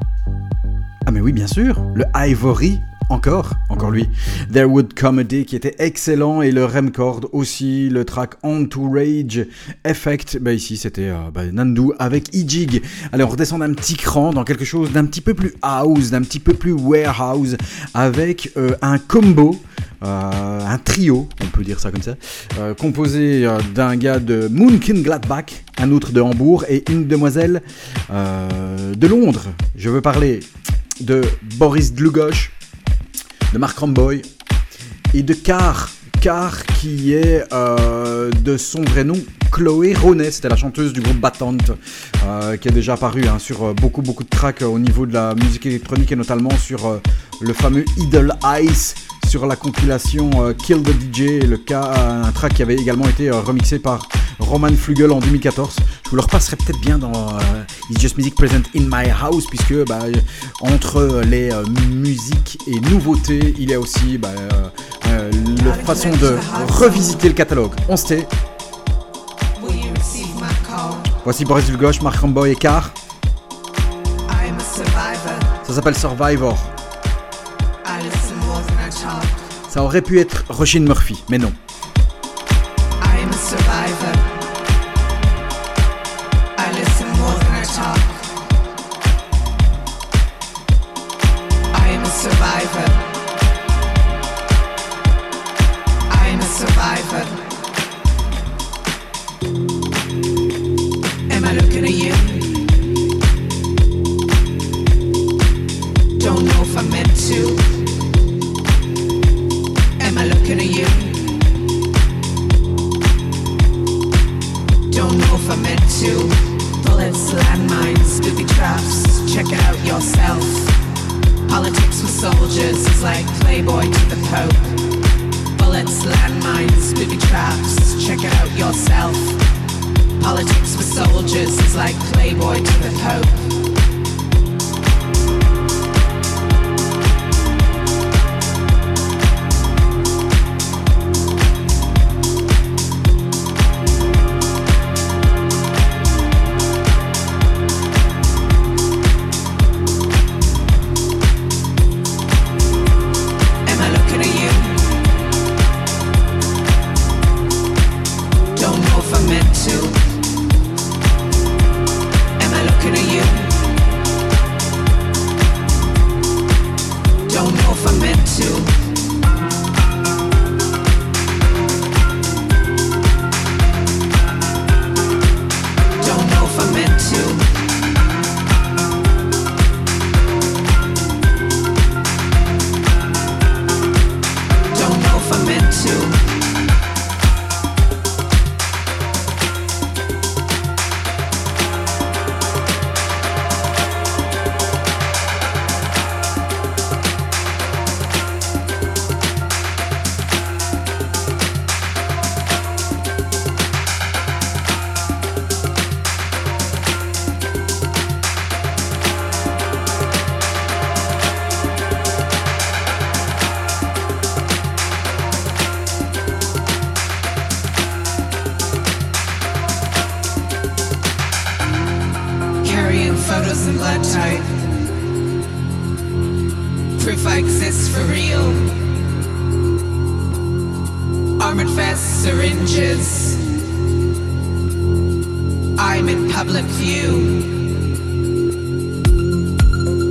Ah 1.06 1.12
mais 1.12 1.20
oui 1.20 1.32
bien 1.32 1.46
sûr, 1.46 1.80
le 1.94 2.04
Ivory 2.16 2.80
encore, 3.09 3.52
encore 3.68 3.90
lui. 3.90 4.09
There 4.52 4.66
Would 4.66 4.94
Come 4.94 5.20
a 5.20 5.24
Day 5.24 5.44
qui 5.44 5.57
était 5.57 5.74
excellent 5.78 6.42
et 6.42 6.50
le 6.50 6.64
Remcord 6.64 7.28
aussi, 7.32 7.88
le 7.88 8.04
track 8.04 8.34
On 8.42 8.66
to 8.66 8.90
Rage 8.90 9.46
Effect. 9.84 10.38
Bah 10.40 10.52
ici 10.52 10.76
c'était 10.76 11.09
euh, 11.09 11.30
bah, 11.32 11.44
Nandu 11.52 11.92
avec 11.98 12.28
E-Jig. 12.34 12.82
Allez 13.12 13.24
on 13.24 13.28
redescend 13.28 13.61
d'un 13.61 13.72
petit 13.74 13.96
cran 13.96 14.32
dans 14.32 14.44
quelque 14.44 14.64
chose 14.64 14.92
d'un 14.92 15.04
petit 15.04 15.20
peu 15.20 15.34
plus 15.34 15.54
house, 15.62 16.11
d'un 16.11 16.22
petit 16.22 16.40
peu 16.40 16.54
plus 16.54 16.72
warehouse 16.72 17.57
avec 17.94 18.52
euh, 18.57 18.74
un 18.82 18.98
combo. 18.98 19.57
euh, 20.04 20.61
un 20.66 20.78
trio, 20.78 21.26
on 21.42 21.46
peut 21.46 21.64
dire 21.64 21.80
ça 21.80 21.90
comme 21.90 22.02
ça, 22.02 22.16
euh, 22.59 22.74
composé 22.74 23.48
d'un 23.74 23.96
gars 23.96 24.18
de 24.18 24.46
Moonkin 24.48 25.00
Gladbach, 25.00 25.64
un 25.78 25.90
autre 25.90 26.12
de 26.12 26.20
Hambourg 26.20 26.64
et 26.68 26.84
une 26.90 27.07
demoiselle 27.07 27.62
de 28.11 29.07
Londres. 29.07 29.44
Je 29.74 29.88
veux 29.88 30.02
parler 30.02 30.40
de 31.00 31.22
Boris 31.57 31.94
Dlugosch, 31.94 32.52
de 33.53 33.59
Mark 33.59 33.78
Ramboy 33.78 34.22
et 35.14 35.22
de 35.22 35.34
Car. 35.34 35.90
Car 36.20 36.64
qui 36.66 37.12
est 37.12 37.44
euh, 37.53 38.30
de 38.42 38.57
son 38.57 38.82
vrai 38.82 39.05
nom 39.05 39.18
Chloé 39.53 39.94
Ronet, 39.94 40.30
c'était 40.30 40.49
la 40.49 40.57
chanteuse 40.57 40.92
du 40.92 41.01
groupe 41.01 41.18
Battante 41.18 41.72
euh, 42.24 42.57
qui 42.57 42.68
est 42.68 42.72
déjà 42.72 42.94
apparue 42.94 43.26
hein, 43.28 43.38
sur 43.38 43.64
euh, 43.64 43.74
beaucoup 43.74 44.03
beaucoup 44.03 44.24
de 44.24 44.28
tracks 44.28 44.62
au 44.62 44.78
niveau 44.78 45.07
de 45.07 45.12
la 45.12 45.34
musique 45.34 45.66
électronique 45.66 46.11
et 46.12 46.16
notamment 46.16 46.51
sur 46.59 47.01
le 47.40 47.53
fameux 47.53 47.84
Idle 47.99 48.34
Ice 48.62 48.94
sur 49.27 49.47
la 49.47 49.57
compilation 49.57 50.31
euh, 50.37 50.53
Kill 50.53 50.83
the 50.83 50.91
DJ, 50.91 51.45
le 51.45 51.57
cas, 51.57 51.93
un 52.24 52.31
track 52.33 52.55
qui 52.55 52.62
avait 52.62 52.77
également 52.77 53.09
été 53.09 53.29
euh, 53.29 53.41
remixé 53.41 53.79
par 53.79 54.09
Roman 54.39 54.68
Flugel 54.77 55.11
en 55.11 55.18
2014. 55.18 55.77
Je 56.05 56.11
vous 56.11 56.16
le 56.16 56.22
repasserai 56.22 56.57
peut-être 56.57 56.81
bien 56.81 56.99
dans 56.99 57.12
euh, 57.12 57.64
It's 57.91 58.01
Just 58.01 58.16
Music 58.16 58.35
Present 58.35 58.62
in 58.77 58.83
My 58.83 59.11
House, 59.11 59.47
puisque 59.47 59.74
bah, 59.87 59.99
euh, 60.05 60.12
entre 60.61 61.22
les 61.27 61.51
euh, 61.51 61.64
musiques 61.91 62.59
et 62.66 62.79
nouveautés, 62.91 63.55
il 63.59 63.70
y 63.70 63.74
a 63.74 63.81
aussi 63.81 64.18
bah, 64.18 64.29
euh, 64.37 64.68
euh, 65.09 65.31
la 65.64 65.72
façon 65.74 66.11
de 66.11 66.37
revisiter 66.68 67.29
le 67.29 67.35
catalogue. 67.35 67.72
On 67.89 67.97
se 67.97 68.07
tait. 68.07 68.29
Voici 71.24 71.45
Boris 71.45 71.66
Dulgosh, 71.66 72.01
Mark 72.03 72.16
Ramboy 72.16 72.53
et 72.53 72.57
Car. 72.57 72.93
Ça 75.64 75.74
s'appelle 75.74 75.97
Survivor. 75.97 76.57
Ça 79.77 79.83
aurait 79.83 80.01
pu 80.01 80.20
être 80.20 80.47
Rushin 80.49 80.81
Murphy, 80.81 81.22
mais 81.29 81.37
non. 81.37 81.53
Armored 231.57 231.74
vests, 231.74 232.22
syringes. 232.22 233.34
I'm 235.78 236.07
in 236.07 236.30
public 236.30 236.66
view. 236.66 237.32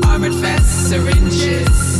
Armored 0.03 0.33
vests, 0.33 0.89
syringes. 0.89 1.94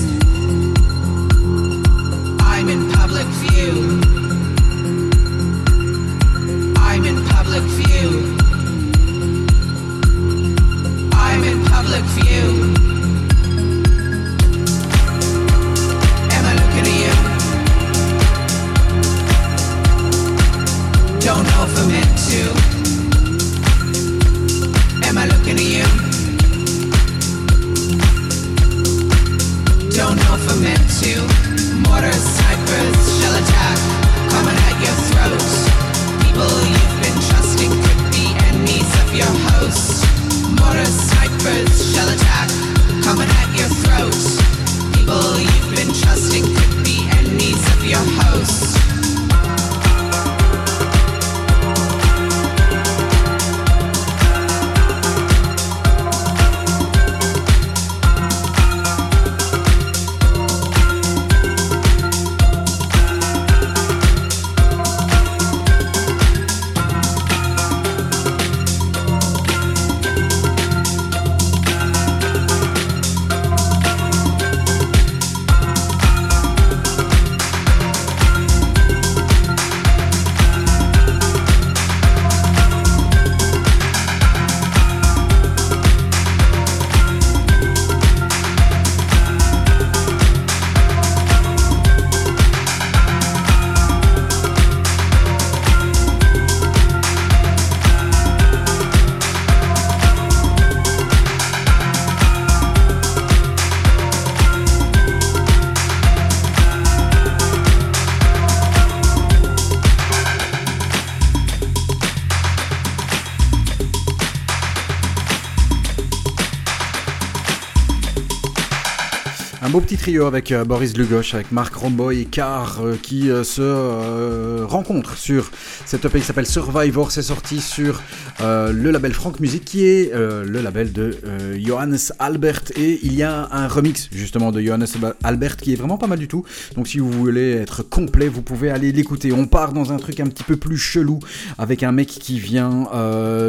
Avec 120.08 120.52
euh, 120.52 120.64
Boris 120.66 120.96
Lugosch, 120.96 121.34
avec 121.34 121.52
Marc 121.52 121.74
Romboy 121.74 122.22
et 122.22 122.26
Car 122.26 122.80
euh, 122.80 122.96
qui 123.02 123.32
euh, 123.32 123.44
se 123.44 124.64
rencontrent 124.64 125.18
sur 125.18 125.50
cette 125.84 126.06
EP 126.06 126.20
qui 126.20 126.26
s'appelle 126.26 126.46
Survivor. 126.46 127.10
C'est 127.10 127.24
sorti 127.24 127.60
sur 127.60 128.04
euh, 128.42 128.74
le 128.74 128.92
label 128.92 129.14
Frank 129.14 129.40
Music 129.40 129.64
qui 129.64 129.86
est 129.86 130.14
euh, 130.14 130.44
le 130.44 130.62
label 130.62 130.92
de 130.92 131.16
euh, 131.26 131.58
Johannes 131.60 131.98
Albert. 132.20 132.64
Et 132.76 133.00
il 133.04 133.14
y 133.16 133.24
a 133.24 133.48
un 133.52 133.68
remix 133.68 134.10
justement 134.12 134.52
de 134.52 134.62
Johannes 134.62 134.86
Albert 135.24 135.58
qui 135.58 135.74
est 135.74 135.76
vraiment 135.76 135.98
pas 135.98 136.08
mal 136.08 136.20
du 136.20 136.28
tout. 136.28 136.44
Donc 136.76 136.88
si 136.88 137.00
vous 137.00 137.12
voulez 137.12 137.52
être 137.52 137.84
complet, 137.84 138.28
vous 138.28 138.42
pouvez 138.42 138.70
aller 138.70 138.92
l'écouter. 138.92 139.32
On 139.32 139.48
part 139.48 139.74
dans 139.74 139.94
un 139.94 139.98
truc 139.98 140.20
un 140.20 140.28
petit 140.28 140.44
peu 140.44 140.58
plus 140.58 140.78
chelou 140.78 141.20
avec 141.58 141.84
un 141.84 141.92
mec 141.92 142.08
qui 142.08 142.40
vient 142.40 142.88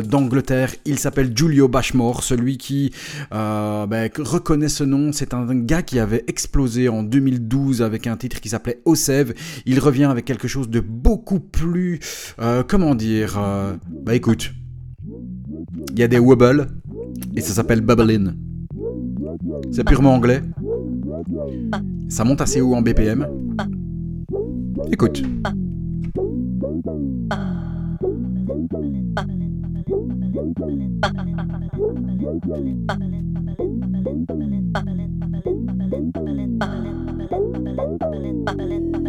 d'Angleterre. 0.04 0.74
Il 0.84 0.98
s'appelle 0.98 1.32
Julio 1.34 1.68
Bashmore, 1.68 2.22
celui 2.22 2.58
qui 2.58 2.92
ben, 3.30 4.08
reconnaît 4.18 4.68
ce 4.68 4.84
nom. 4.84 5.12
C'est 5.12 5.34
un 5.34 5.46
gars 5.54 5.82
qui 5.82 5.98
avait 5.98 6.24
explosé 6.26 6.88
en 6.88 7.02
2012 7.02 7.82
avec 7.82 8.06
un 8.06 8.16
titre 8.16 8.40
qui 8.40 8.48
s'appelait 8.48 8.80
Osev. 8.84 9.34
Il 9.64 9.80
revient 9.80 10.04
avec 10.04 10.24
quelque 10.24 10.48
chose 10.48 10.68
de 10.68 10.80
beaucoup 10.80 11.40
plus, 11.40 12.00
comment 12.68 12.94
dire, 12.94 13.40
bah 13.88 14.14
écoute, 14.14 14.52
il 15.92 15.98
y 15.98 16.02
a 16.02 16.08
des 16.08 16.18
wobbles 16.18 16.66
et 17.34 17.40
ça 17.40 17.52
s'appelle 17.52 17.80
Bubblin. 17.80 18.34
C'est 19.70 19.84
purement 19.84 20.14
anglais. 20.14 20.42
Ça 22.08 22.24
monte 22.24 22.40
assez 22.40 22.60
haut 22.60 22.74
en 22.74 22.82
BPM. 22.82 23.26
Écoute. 24.90 25.22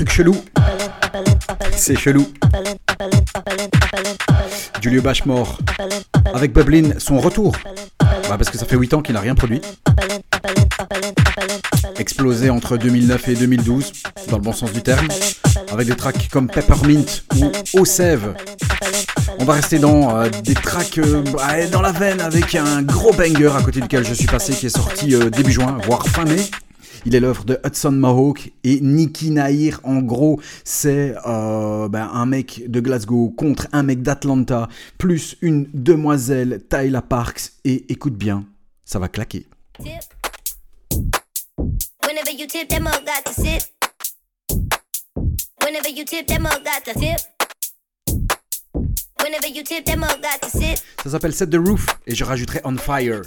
truc 0.00 0.12
chelou. 0.12 0.36
C'est 1.76 1.94
chelou. 1.94 2.26
Julio 4.80 5.02
Bashmore 5.02 5.58
avec 6.32 6.54
Bublin, 6.54 6.92
son 6.96 7.18
retour. 7.18 7.54
Bah 7.98 8.38
parce 8.38 8.48
que 8.48 8.56
ça 8.56 8.64
fait 8.64 8.76
8 8.76 8.94
ans 8.94 9.02
qu'il 9.02 9.12
n'a 9.12 9.20
rien 9.20 9.34
produit. 9.34 9.60
Explosé 11.98 12.48
entre 12.48 12.78
2009 12.78 13.28
et 13.28 13.34
2012, 13.34 13.92
dans 14.30 14.38
le 14.38 14.42
bon 14.42 14.54
sens 14.54 14.72
du 14.72 14.80
terme, 14.80 15.08
avec 15.70 15.86
des 15.86 15.96
tracks 15.96 16.30
comme 16.30 16.48
Peppermint 16.48 17.04
ou 17.36 17.52
Au 17.78 17.84
Sève. 17.84 18.34
On 19.38 19.44
va 19.44 19.52
rester 19.52 19.78
dans 19.78 20.16
euh, 20.16 20.30
des 20.44 20.54
tracks 20.54 20.96
euh, 20.98 21.22
bah, 21.32 21.66
dans 21.70 21.82
la 21.82 21.92
veine 21.92 22.22
avec 22.22 22.54
un 22.54 22.82
gros 22.82 23.12
banger 23.12 23.52
à 23.54 23.62
côté 23.62 23.80
duquel 23.80 24.06
je 24.06 24.14
suis 24.14 24.26
passé 24.26 24.54
qui 24.54 24.66
est 24.66 24.74
sorti 24.76 25.14
euh, 25.14 25.28
début 25.28 25.52
juin, 25.52 25.78
voire 25.84 26.06
fin 26.06 26.24
mai. 26.24 26.40
Il 27.06 27.14
est 27.14 27.20
l'œuvre 27.20 27.44
de 27.44 27.58
Hudson 27.64 27.92
Mohawk 27.92 28.52
et 28.64 28.80
Nicky 28.80 29.30
Nair. 29.30 29.80
En 29.84 30.00
gros, 30.00 30.40
c'est 30.64 31.14
euh, 31.26 31.88
ben, 31.88 32.10
un 32.12 32.26
mec 32.26 32.64
de 32.66 32.80
Glasgow 32.80 33.30
contre 33.30 33.68
un 33.72 33.82
mec 33.82 34.02
d'Atlanta, 34.02 34.68
plus 34.98 35.36
une 35.40 35.68
demoiselle 35.72 36.62
Tyla 36.68 37.02
Parks. 37.02 37.52
Et 37.64 37.90
écoute 37.92 38.14
bien, 38.14 38.44
ça 38.84 38.98
va 38.98 39.08
claquer. 39.08 39.46
Ça 51.04 51.10
s'appelle 51.10 51.34
Set 51.34 51.50
the 51.50 51.56
Roof 51.56 51.86
et 52.06 52.14
je 52.14 52.24
rajouterai 52.24 52.60
On 52.64 52.76
Fire. 52.76 53.22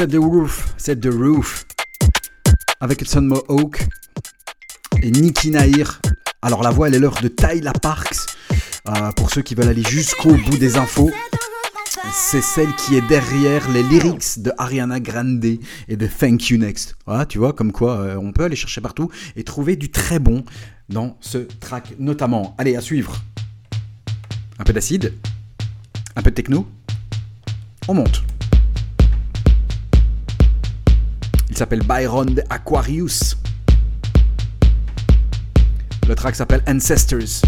Set 0.00 0.12
the 0.12 0.14
Roof, 0.14 0.74
Set 0.78 1.00
the 1.02 1.12
Roof, 1.12 1.66
avec 2.80 3.02
Hudson 3.02 3.20
Mohawk 3.20 3.86
et 5.02 5.10
Nicky 5.10 5.50
Nahir. 5.50 6.00
Alors 6.40 6.62
la 6.62 6.70
voix, 6.70 6.88
elle 6.88 6.94
est 6.94 6.98
l'heure 6.98 7.20
de 7.20 7.28
Tyler 7.28 7.70
Parks. 7.82 8.16
Euh, 8.88 9.12
pour 9.12 9.30
ceux 9.30 9.42
qui 9.42 9.54
veulent 9.54 9.68
aller 9.68 9.82
jusqu'au 9.82 10.32
bout 10.32 10.56
des 10.56 10.78
infos, 10.78 11.10
c'est 12.14 12.40
celle 12.40 12.74
qui 12.76 12.96
est 12.96 13.06
derrière 13.08 13.70
les 13.72 13.82
lyrics 13.82 14.38
de 14.40 14.50
Ariana 14.56 15.00
Grande 15.00 15.44
et 15.44 15.96
de 15.98 16.06
Thank 16.06 16.48
You 16.48 16.56
Next. 16.56 16.96
Voilà, 17.04 17.26
tu 17.26 17.36
vois, 17.36 17.52
comme 17.52 17.70
quoi 17.70 17.98
euh, 17.98 18.16
on 18.16 18.32
peut 18.32 18.44
aller 18.44 18.56
chercher 18.56 18.80
partout 18.80 19.10
et 19.36 19.44
trouver 19.44 19.76
du 19.76 19.90
très 19.90 20.18
bon 20.18 20.46
dans 20.88 21.18
ce 21.20 21.36
track 21.36 21.96
notamment. 21.98 22.54
Allez, 22.56 22.74
à 22.74 22.80
suivre. 22.80 23.22
Un 24.58 24.64
peu 24.64 24.72
d'acide, 24.72 25.12
un 26.16 26.22
peu 26.22 26.30
de 26.30 26.36
techno. 26.36 26.66
On 27.86 27.92
monte. 27.92 28.22
S'appelle 31.60 31.82
Byron 31.82 32.40
Aquarius. 32.48 33.36
Le 36.08 36.14
track 36.14 36.34
s'appelle 36.34 36.62
Ancestors. 36.66 37.42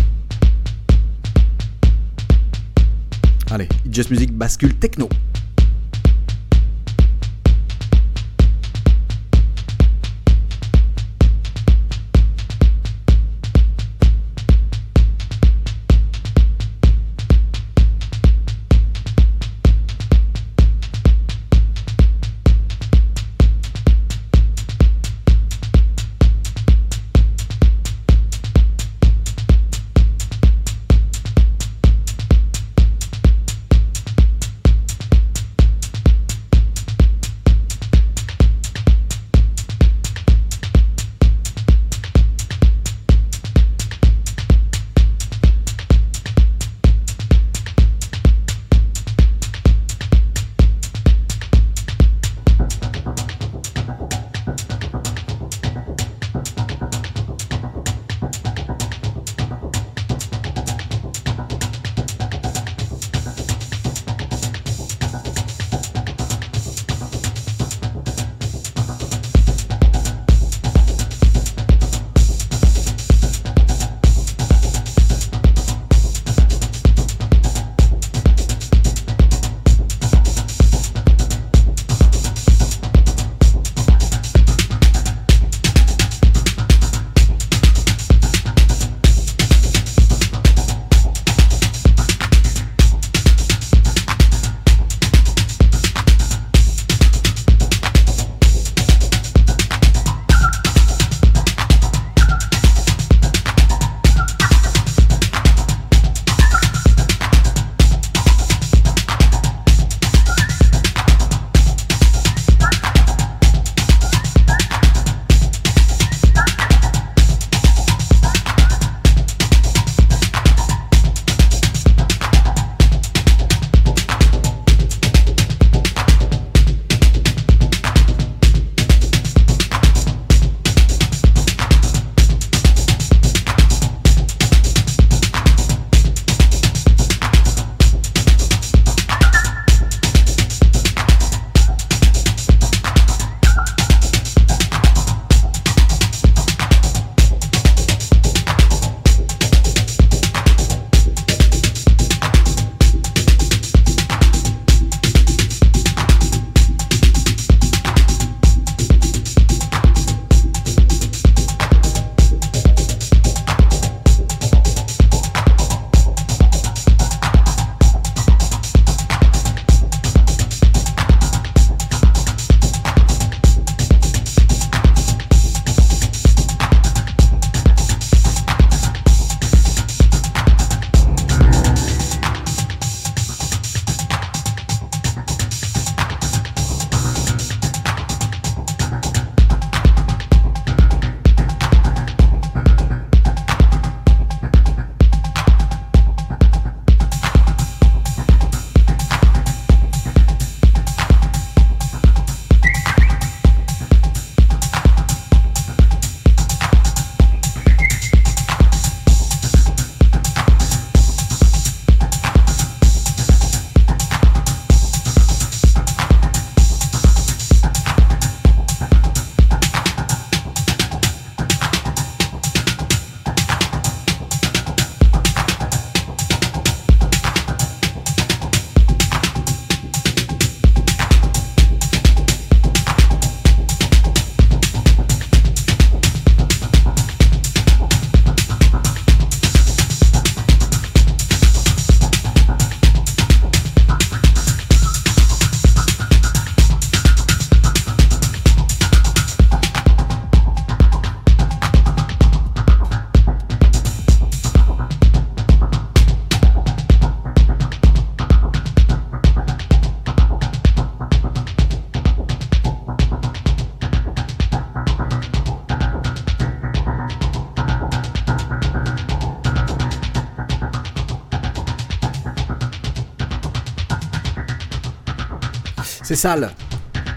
Allez, 3.50 3.70
Just 3.90 4.10
Music 4.10 4.30
bascule 4.34 4.74
techno. 4.74 5.08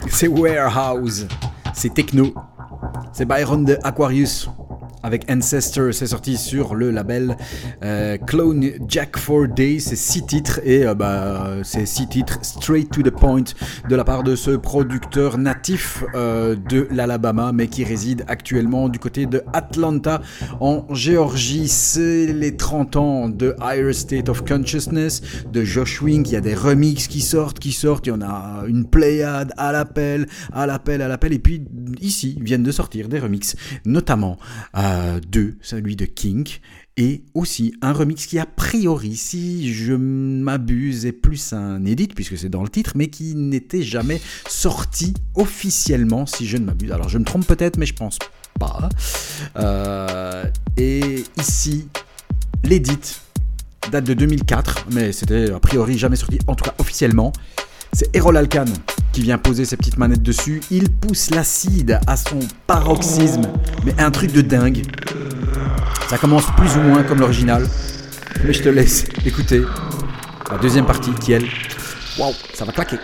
C'est 0.09 0.27
Warehouse. 0.27 1.27
C'est 1.75 1.93
techno. 1.93 2.33
C'est 3.13 3.25
Byron 3.25 3.63
de 3.63 3.77
Aquarius 3.83 4.49
avec 5.03 5.29
Ancestor. 5.29 5.93
C'est 5.93 6.07
sorti 6.07 6.37
sur 6.37 6.73
le 6.73 6.89
label 6.89 7.37
euh, 7.83 8.17
Clone 8.17 8.71
Jack 8.87 9.11
4 9.11 9.53
Day. 9.53 9.77
C'est 9.77 9.95
6 9.95 10.25
titres 10.25 10.59
et 10.63 10.87
euh, 10.87 10.95
bah, 10.95 11.57
c'est 11.61 11.85
6 11.85 12.07
titres 12.07 12.39
straight 12.41 12.89
to 12.89 13.03
the 13.03 13.11
point 13.11 13.43
de 13.89 13.95
la 13.95 14.03
part 14.03 14.23
de 14.23 14.35
ce 14.35 14.51
producteur 14.51 15.37
natif 15.37 16.03
euh, 16.15 16.55
de 16.55 16.87
l'Alabama 16.91 17.51
mais 17.51 17.67
qui 17.67 17.83
réside 17.83 18.23
actuellement 18.27 18.89
du 18.89 18.99
côté 18.99 19.25
de 19.25 19.43
Atlanta 19.53 20.21
en 20.59 20.85
Géorgie. 20.91 21.67
C'est 21.67 22.27
les 22.27 22.57
30 22.57 22.95
ans 22.95 23.29
de 23.29 23.55
Higher 23.61 23.93
State 23.93 24.29
of 24.29 24.43
Consciousness 24.43 25.21
de 25.51 25.63
Josh 25.63 26.01
Wing. 26.01 26.25
Il 26.27 26.33
y 26.33 26.35
a 26.35 26.41
des 26.41 26.55
remixes 26.55 27.07
qui 27.07 27.21
sortent, 27.21 27.59
qui 27.59 27.71
sortent. 27.71 28.07
Il 28.07 28.09
y 28.09 28.13
en 28.13 28.21
a 28.21 28.63
une 28.67 28.85
pléiade 28.85 29.53
à 29.57 29.71
l'appel, 29.71 30.27
à 30.51 30.65
l'appel, 30.65 31.01
à 31.01 31.07
l'appel. 31.07 31.33
Et 31.33 31.39
puis 31.39 31.63
ici 32.01 32.37
viennent 32.41 32.63
de 32.63 32.71
sortir 32.71 33.07
des 33.07 33.19
remixes, 33.19 33.55
notamment 33.85 34.37
euh, 34.77 35.19
deux, 35.29 35.57
celui 35.61 35.95
de 35.95 36.05
King 36.05 36.47
et 36.97 37.23
aussi 37.33 37.73
un 37.81 37.91
remix 37.91 38.25
qui 38.25 38.39
a 38.39 38.45
priori, 38.45 39.15
si 39.15 39.73
je 39.73 39.93
m'abuse, 39.93 41.05
est 41.05 41.11
plus 41.11 41.53
un 41.53 41.83
edit 41.85 42.07
puisque 42.07 42.37
c'est 42.37 42.49
dans 42.49 42.63
le 42.63 42.69
titre, 42.69 42.93
mais 42.95 43.07
qui 43.07 43.35
n'était 43.35 43.83
jamais 43.83 44.21
sorti 44.47 45.13
officiellement, 45.35 46.25
si 46.25 46.47
je 46.47 46.57
ne 46.57 46.65
m'abuse. 46.65 46.91
Alors 46.91 47.09
je 47.09 47.17
me 47.17 47.25
trompe 47.25 47.45
peut-être, 47.45 47.77
mais 47.77 47.85
je 47.85 47.93
pense 47.93 48.17
pas. 48.59 48.89
Euh, 49.57 50.45
et 50.77 51.23
ici, 51.39 51.89
l'édit 52.63 53.17
date 53.91 54.05
de 54.05 54.13
2004, 54.13 54.87
mais 54.91 55.11
c'était 55.11 55.51
a 55.51 55.59
priori 55.59 55.97
jamais 55.97 56.15
sorti, 56.15 56.39
en 56.47 56.55
tout 56.55 56.63
cas 56.63 56.75
officiellement. 56.79 57.33
C'est 57.97 58.13
Errol 58.13 58.35
Alkan 58.35 58.65
qui 59.13 59.21
vient 59.21 59.37
poser 59.37 59.63
ses 59.63 59.77
petites 59.77 59.97
manettes 59.97 60.21
dessus. 60.21 60.61
Il 60.69 60.91
pousse 60.91 61.29
l'acide 61.29 61.97
à 62.07 62.17
son 62.17 62.39
paroxysme, 62.67 63.43
mais 63.85 63.95
un 63.97 64.11
truc 64.11 64.33
de 64.33 64.41
dingue. 64.41 64.81
Ça 66.09 66.17
commence 66.17 66.43
plus 66.57 66.75
ou 66.75 66.81
moins 66.81 67.03
comme 67.03 67.21
l'original, 67.21 67.65
mais 68.43 68.51
je 68.51 68.63
te 68.63 68.67
laisse 68.67 69.05
écouter 69.25 69.63
la 70.51 70.57
deuxième 70.57 70.85
partie 70.85 71.13
qui 71.13 71.31
elle, 71.31 71.45
waouh, 72.19 72.33
ça 72.53 72.65
va 72.65 72.73
claquer. 72.73 72.97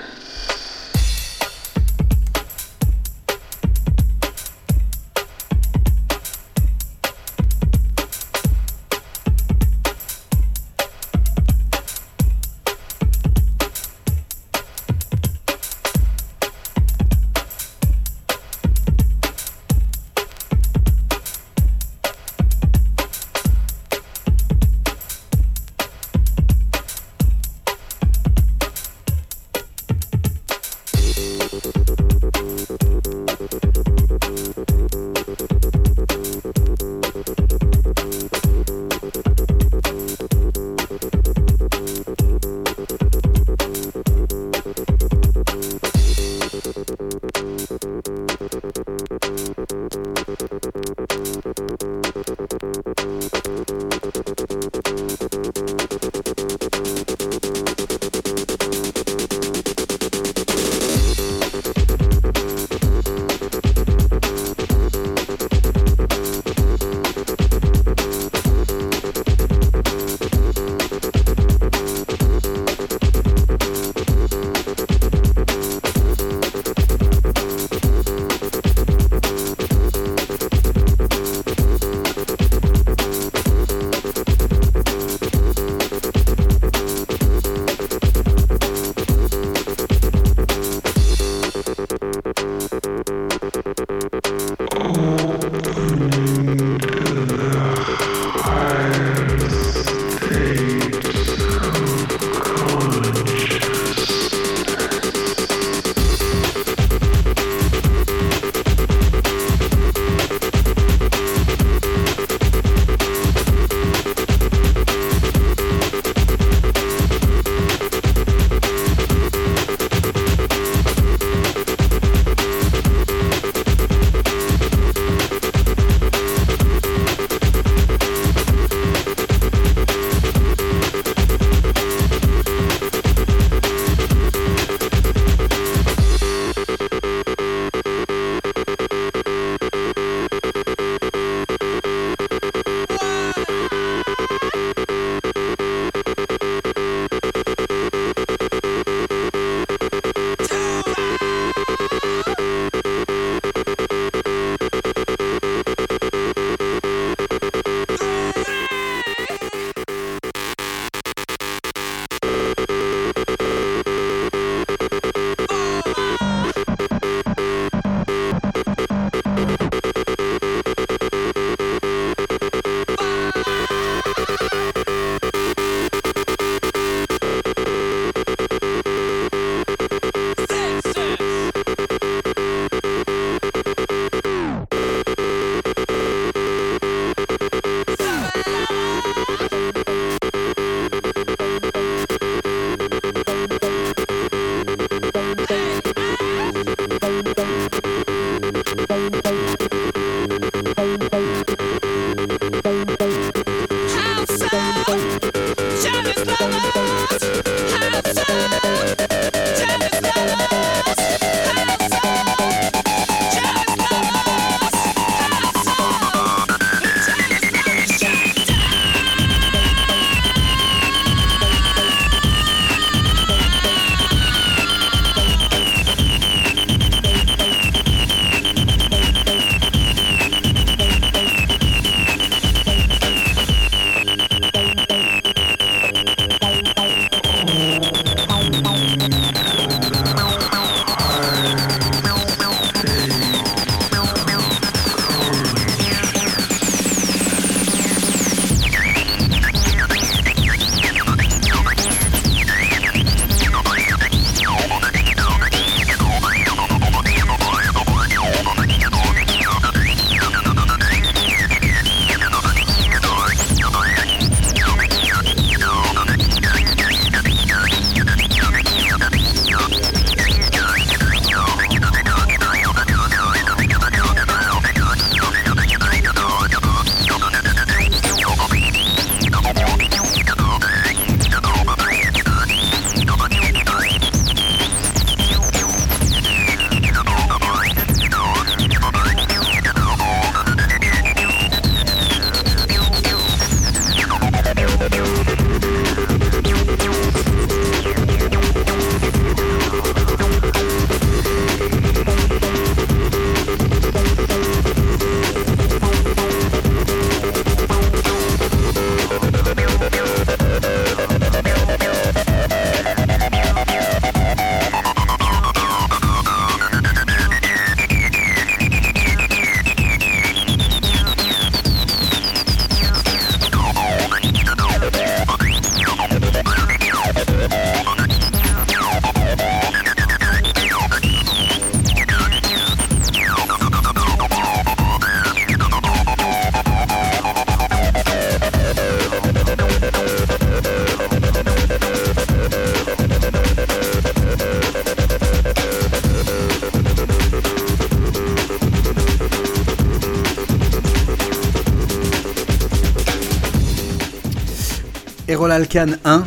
Erol 355.41 355.53
Alkan 355.53 355.97
1, 356.05 356.23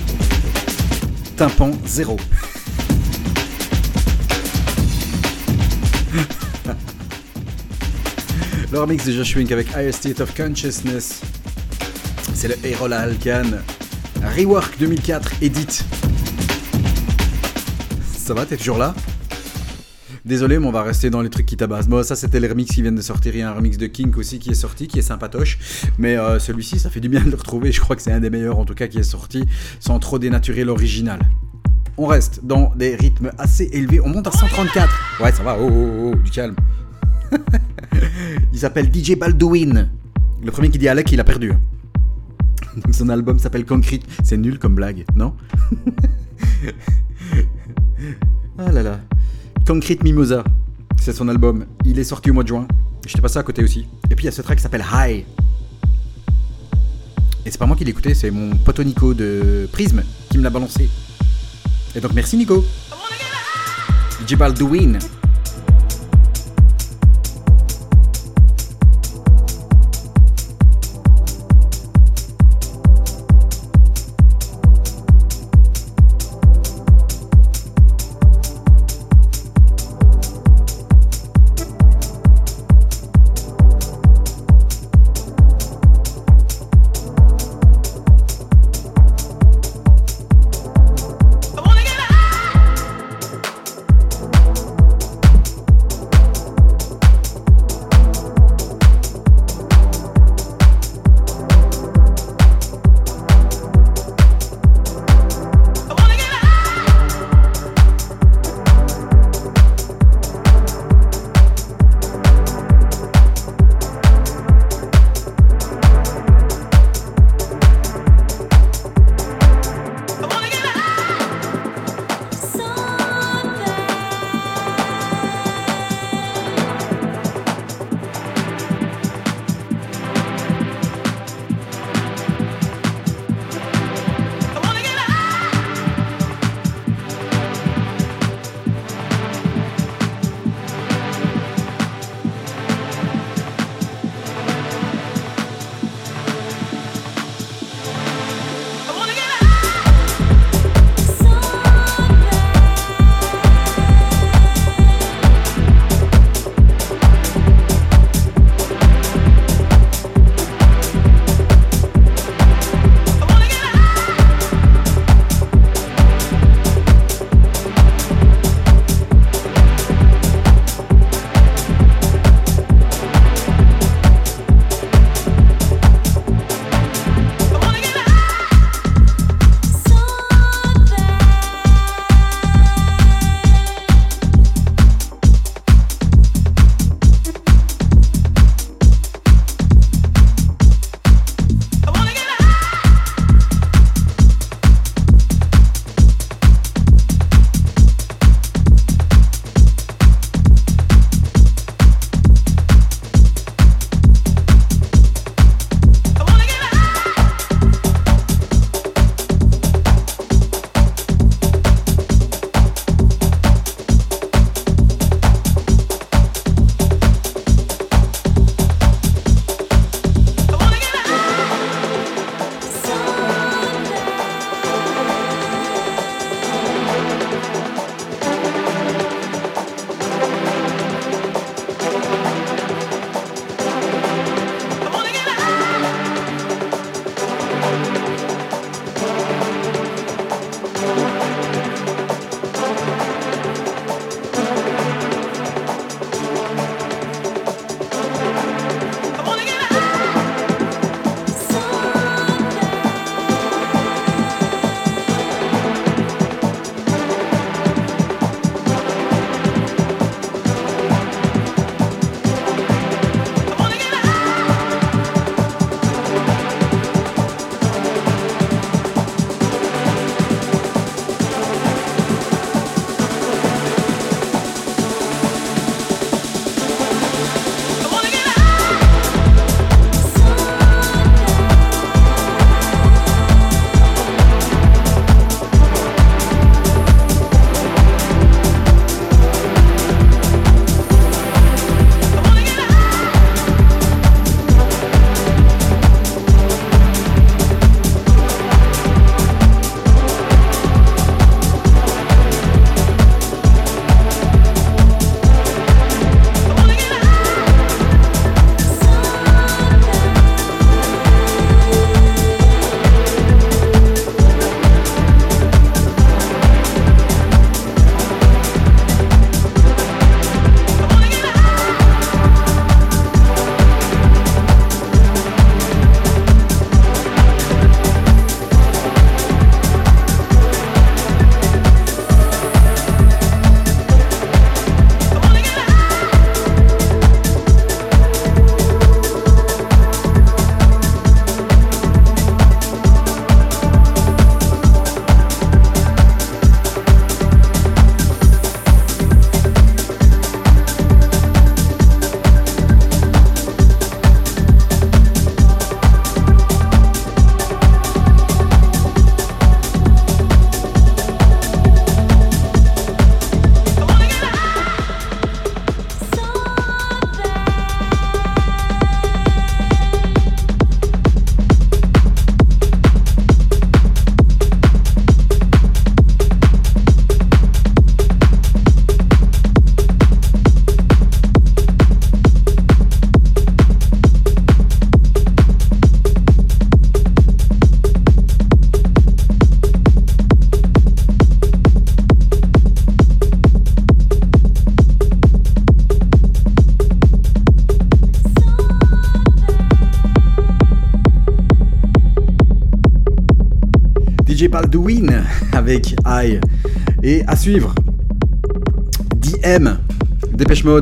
tympan 1.36 1.70
0. 1.86 2.16
le 8.72 8.80
remix 8.80 9.04
de 9.06 9.12
Josh 9.12 9.36
Wink 9.36 9.52
avec 9.52 9.68
Higher 9.68 9.92
State 9.92 10.20
of 10.20 10.34
Consciousness. 10.34 11.20
C'est 12.34 12.48
le 12.48 12.56
Erol 12.66 12.92
Alkan 12.92 13.44
Rework 14.36 14.80
2004 14.80 15.30
Edit. 15.42 15.84
Ça 18.16 18.34
va, 18.34 18.44
t'es 18.46 18.56
toujours 18.56 18.78
là? 18.78 18.96
Désolé, 20.24 20.58
mais 20.58 20.66
on 20.66 20.72
va 20.72 20.82
rester 20.82 21.10
dans 21.10 21.20
les 21.20 21.28
trucs 21.28 21.44
qui 21.44 21.56
tabassent. 21.56 21.86
Bon, 21.86 22.02
ça, 22.02 22.16
c'était 22.16 22.40
les 22.40 22.48
remix 22.48 22.74
qui 22.74 22.80
viennent 22.80 22.96
de 22.96 23.02
sortir. 23.02 23.34
Il 23.34 23.40
y 23.40 23.42
a 23.42 23.50
un 23.50 23.54
remix 23.54 23.76
de 23.76 23.86
Kink 23.86 24.16
aussi 24.16 24.38
qui 24.38 24.50
est 24.50 24.54
sorti, 24.54 24.88
qui 24.88 24.98
est 24.98 25.02
sympatoche. 25.02 25.58
Mais 25.98 26.16
euh, 26.16 26.38
celui-ci, 26.38 26.78
ça 26.78 26.90
fait 26.90 27.00
du 27.00 27.08
bien 27.08 27.22
de 27.22 27.30
le 27.30 27.36
retrouver. 27.36 27.72
Je 27.72 27.80
crois 27.80 27.96
que 27.96 28.02
c'est 28.02 28.12
un 28.12 28.20
des 28.20 28.30
meilleurs, 28.30 28.58
en 28.58 28.64
tout 28.64 28.74
cas, 28.74 28.86
qui 28.88 28.98
est 28.98 29.02
sorti, 29.02 29.44
sans 29.80 29.98
trop 29.98 30.18
dénaturer 30.18 30.64
l'original. 30.64 31.20
On 31.96 32.06
reste 32.06 32.40
dans 32.44 32.72
des 32.74 32.96
rythmes 32.96 33.30
assez 33.38 33.68
élevés. 33.72 34.00
On 34.00 34.08
monte 34.08 34.26
à 34.26 34.32
134. 34.32 35.20
Ouais, 35.20 35.32
ça 35.32 35.42
va. 35.42 35.56
Oh, 35.60 35.68
oh, 35.70 36.12
oh, 36.12 36.16
du 36.16 36.30
calme. 36.30 36.56
il 38.52 38.58
s'appelle 38.58 38.90
DJ 38.92 39.16
Baldwin. 39.16 39.90
Le 40.42 40.50
premier 40.50 40.70
qui 40.70 40.78
dit 40.78 40.88
Alec, 40.88 41.10
il 41.12 41.20
a 41.20 41.24
perdu. 41.24 41.52
Son 42.90 43.08
album 43.08 43.38
s'appelle 43.38 43.64
Concrete. 43.64 44.02
C'est 44.24 44.36
nul 44.36 44.58
comme 44.58 44.74
blague, 44.74 45.04
non? 45.14 45.34
Ah 48.56 48.70
là 48.70 48.82
là. 48.84 49.00
Concrete 49.66 50.04
Mimosa, 50.04 50.44
c'est 51.00 51.12
son 51.12 51.28
album. 51.28 51.66
Il 51.84 51.98
est 51.98 52.04
sorti 52.04 52.30
au 52.30 52.34
mois 52.34 52.44
de 52.44 52.48
juin. 52.48 52.68
J'étais 53.04 53.20
passé 53.20 53.38
à 53.38 53.42
côté 53.42 53.64
aussi. 53.64 53.86
Et 54.10 54.14
puis 54.14 54.24
il 54.24 54.26
y 54.26 54.28
a 54.28 54.32
ce 54.32 54.42
track 54.42 54.58
qui 54.58 54.62
s'appelle 54.62 54.84
High. 54.92 55.24
Et 57.46 57.50
c'est 57.50 57.58
pas 57.58 57.66
moi 57.66 57.76
qui 57.76 57.84
l'ai 57.84 57.90
écouté, 57.90 58.14
c'est 58.14 58.30
mon 58.30 58.56
pote 58.56 58.80
Nico 58.80 59.12
de 59.12 59.68
Prism 59.70 60.02
qui 60.30 60.38
me 60.38 60.42
l'a 60.42 60.50
balancé. 60.50 60.88
Et 61.94 62.00
donc 62.00 62.12
merci 62.14 62.36
Nico. 62.36 62.64
DJ 64.26 64.36
Baldwin. 64.36 64.98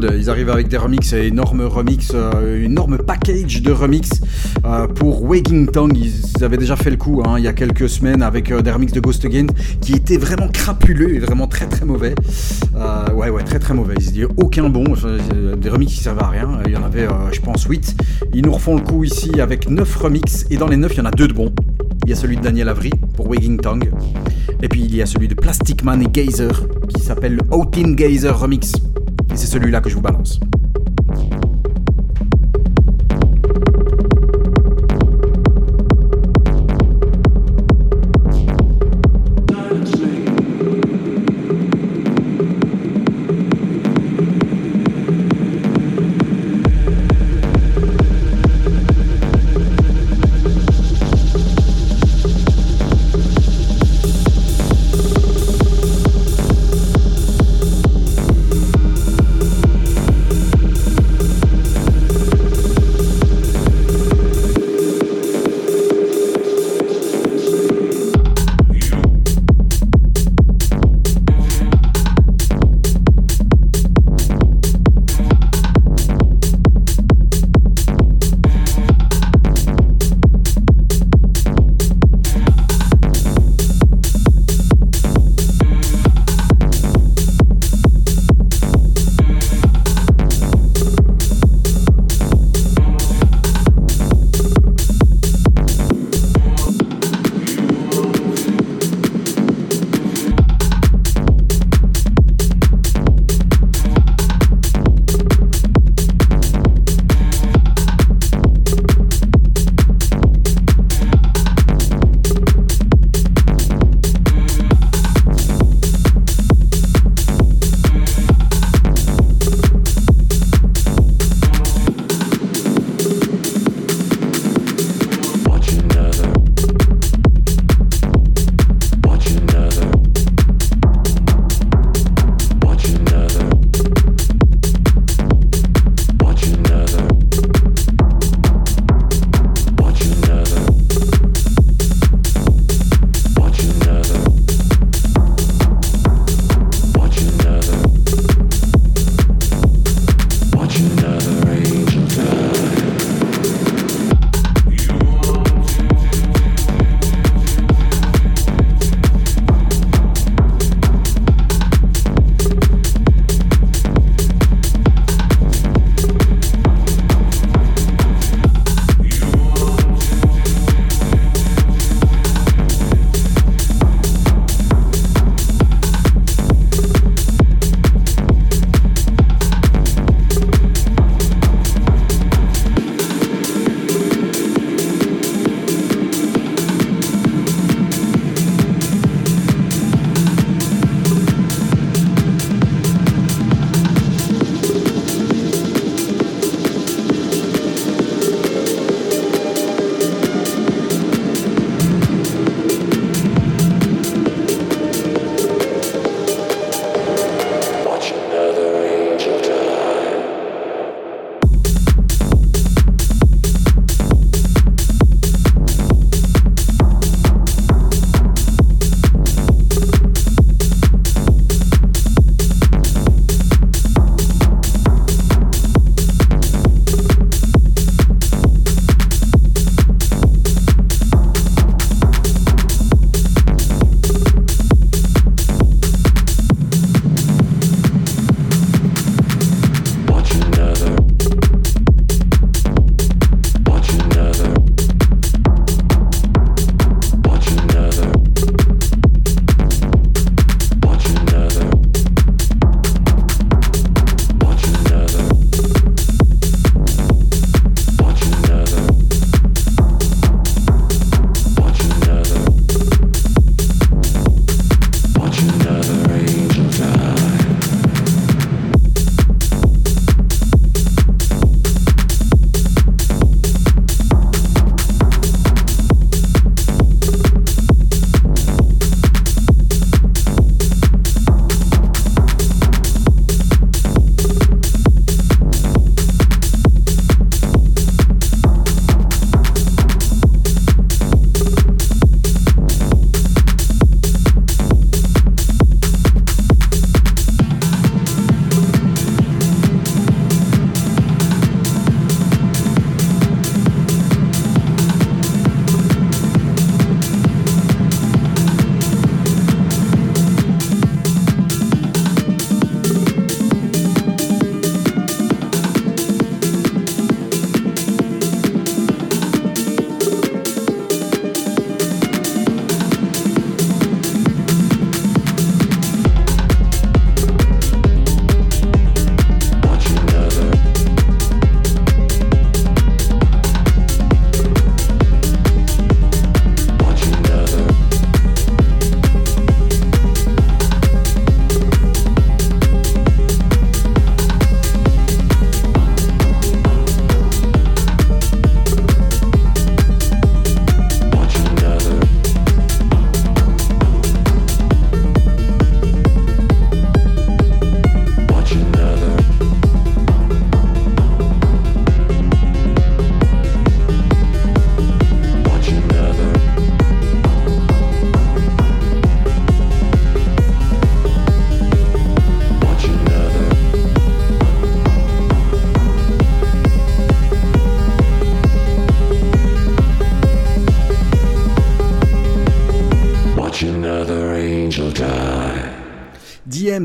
Ils 0.00 0.30
arrivent 0.30 0.48
avec 0.48 0.68
des 0.68 0.78
remixes, 0.78 1.12
énorme 1.12 1.62
remix, 1.62 2.12
euh, 2.14 2.64
énorme 2.64 2.98
package 2.98 3.60
de 3.60 3.72
remix 3.72 4.08
euh, 4.64 4.86
pour 4.86 5.22
Waking 5.24 5.70
Tongue. 5.70 5.98
Ils 5.98 6.42
avaient 6.44 6.56
déjà 6.56 6.76
fait 6.76 6.90
le 6.90 6.96
coup 6.96 7.22
hein, 7.24 7.34
il 7.36 7.44
y 7.44 7.48
a 7.48 7.52
quelques 7.52 7.88
semaines 7.88 8.22
avec 8.22 8.50
euh, 8.50 8.62
des 8.62 8.70
remixes 8.70 8.92
de 8.92 9.00
Ghost 9.00 9.24
Again 9.24 9.46
qui 9.80 9.94
étaient 9.94 10.16
vraiment 10.16 10.48
crapuleux 10.48 11.14
et 11.14 11.18
vraiment 11.18 11.46
très 11.46 11.66
très 11.66 11.84
mauvais. 11.84 12.14
Euh, 12.74 13.12
ouais, 13.12 13.28
ouais, 13.28 13.42
très 13.42 13.58
très 13.58 13.74
mauvais. 13.74 13.94
Ils 13.98 14.12
disaient 14.12 14.28
aucun 14.38 14.70
bon, 14.70 14.84
des 15.58 15.68
remixes 15.68 15.94
qui 15.94 16.02
servaient 16.02 16.22
à 16.22 16.28
rien. 16.28 16.60
Il 16.64 16.72
y 16.72 16.76
en 16.76 16.84
avait, 16.84 17.06
je 17.32 17.40
pense, 17.40 17.64
8. 17.64 17.94
Ils 18.32 18.44
nous 18.44 18.52
refont 18.52 18.76
le 18.76 18.82
coup 18.82 19.04
ici 19.04 19.40
avec 19.40 19.68
9 19.68 19.96
remixes 19.96 20.46
et 20.50 20.56
dans 20.56 20.68
les 20.68 20.76
9, 20.76 20.92
il 20.94 20.98
y 20.98 21.00
en 21.02 21.06
a 21.06 21.10
deux 21.10 21.28
de 21.28 21.34
bons. 21.34 21.52
Il 22.04 22.10
y 22.10 22.12
a 22.12 22.16
celui 22.16 22.36
de 22.36 22.42
Daniel 22.42 22.68
Avery 22.68 22.92
pour 23.14 23.28
Waking 23.28 23.60
Tongue. 23.60 23.90
Et 24.62 24.68
puis 24.68 24.80
il 24.82 24.94
y 24.94 25.02
a 25.02 25.06
celui 25.06 25.28
de 25.28 25.34
Plastic 25.34 25.84
Man 25.84 26.02
et 26.02 26.06
Gazer 26.06 26.68
qui 26.88 27.02
s'appelle 27.02 27.34
le 27.36 27.54
Outin 27.54 27.92
Gazer 27.92 28.38
Remix. 28.38 28.72
Et 29.32 29.36
c'est 29.36 29.46
celui-là 29.46 29.80
que 29.80 29.88
je 29.88 29.94
vous 29.94 30.02
balance. 30.02 30.38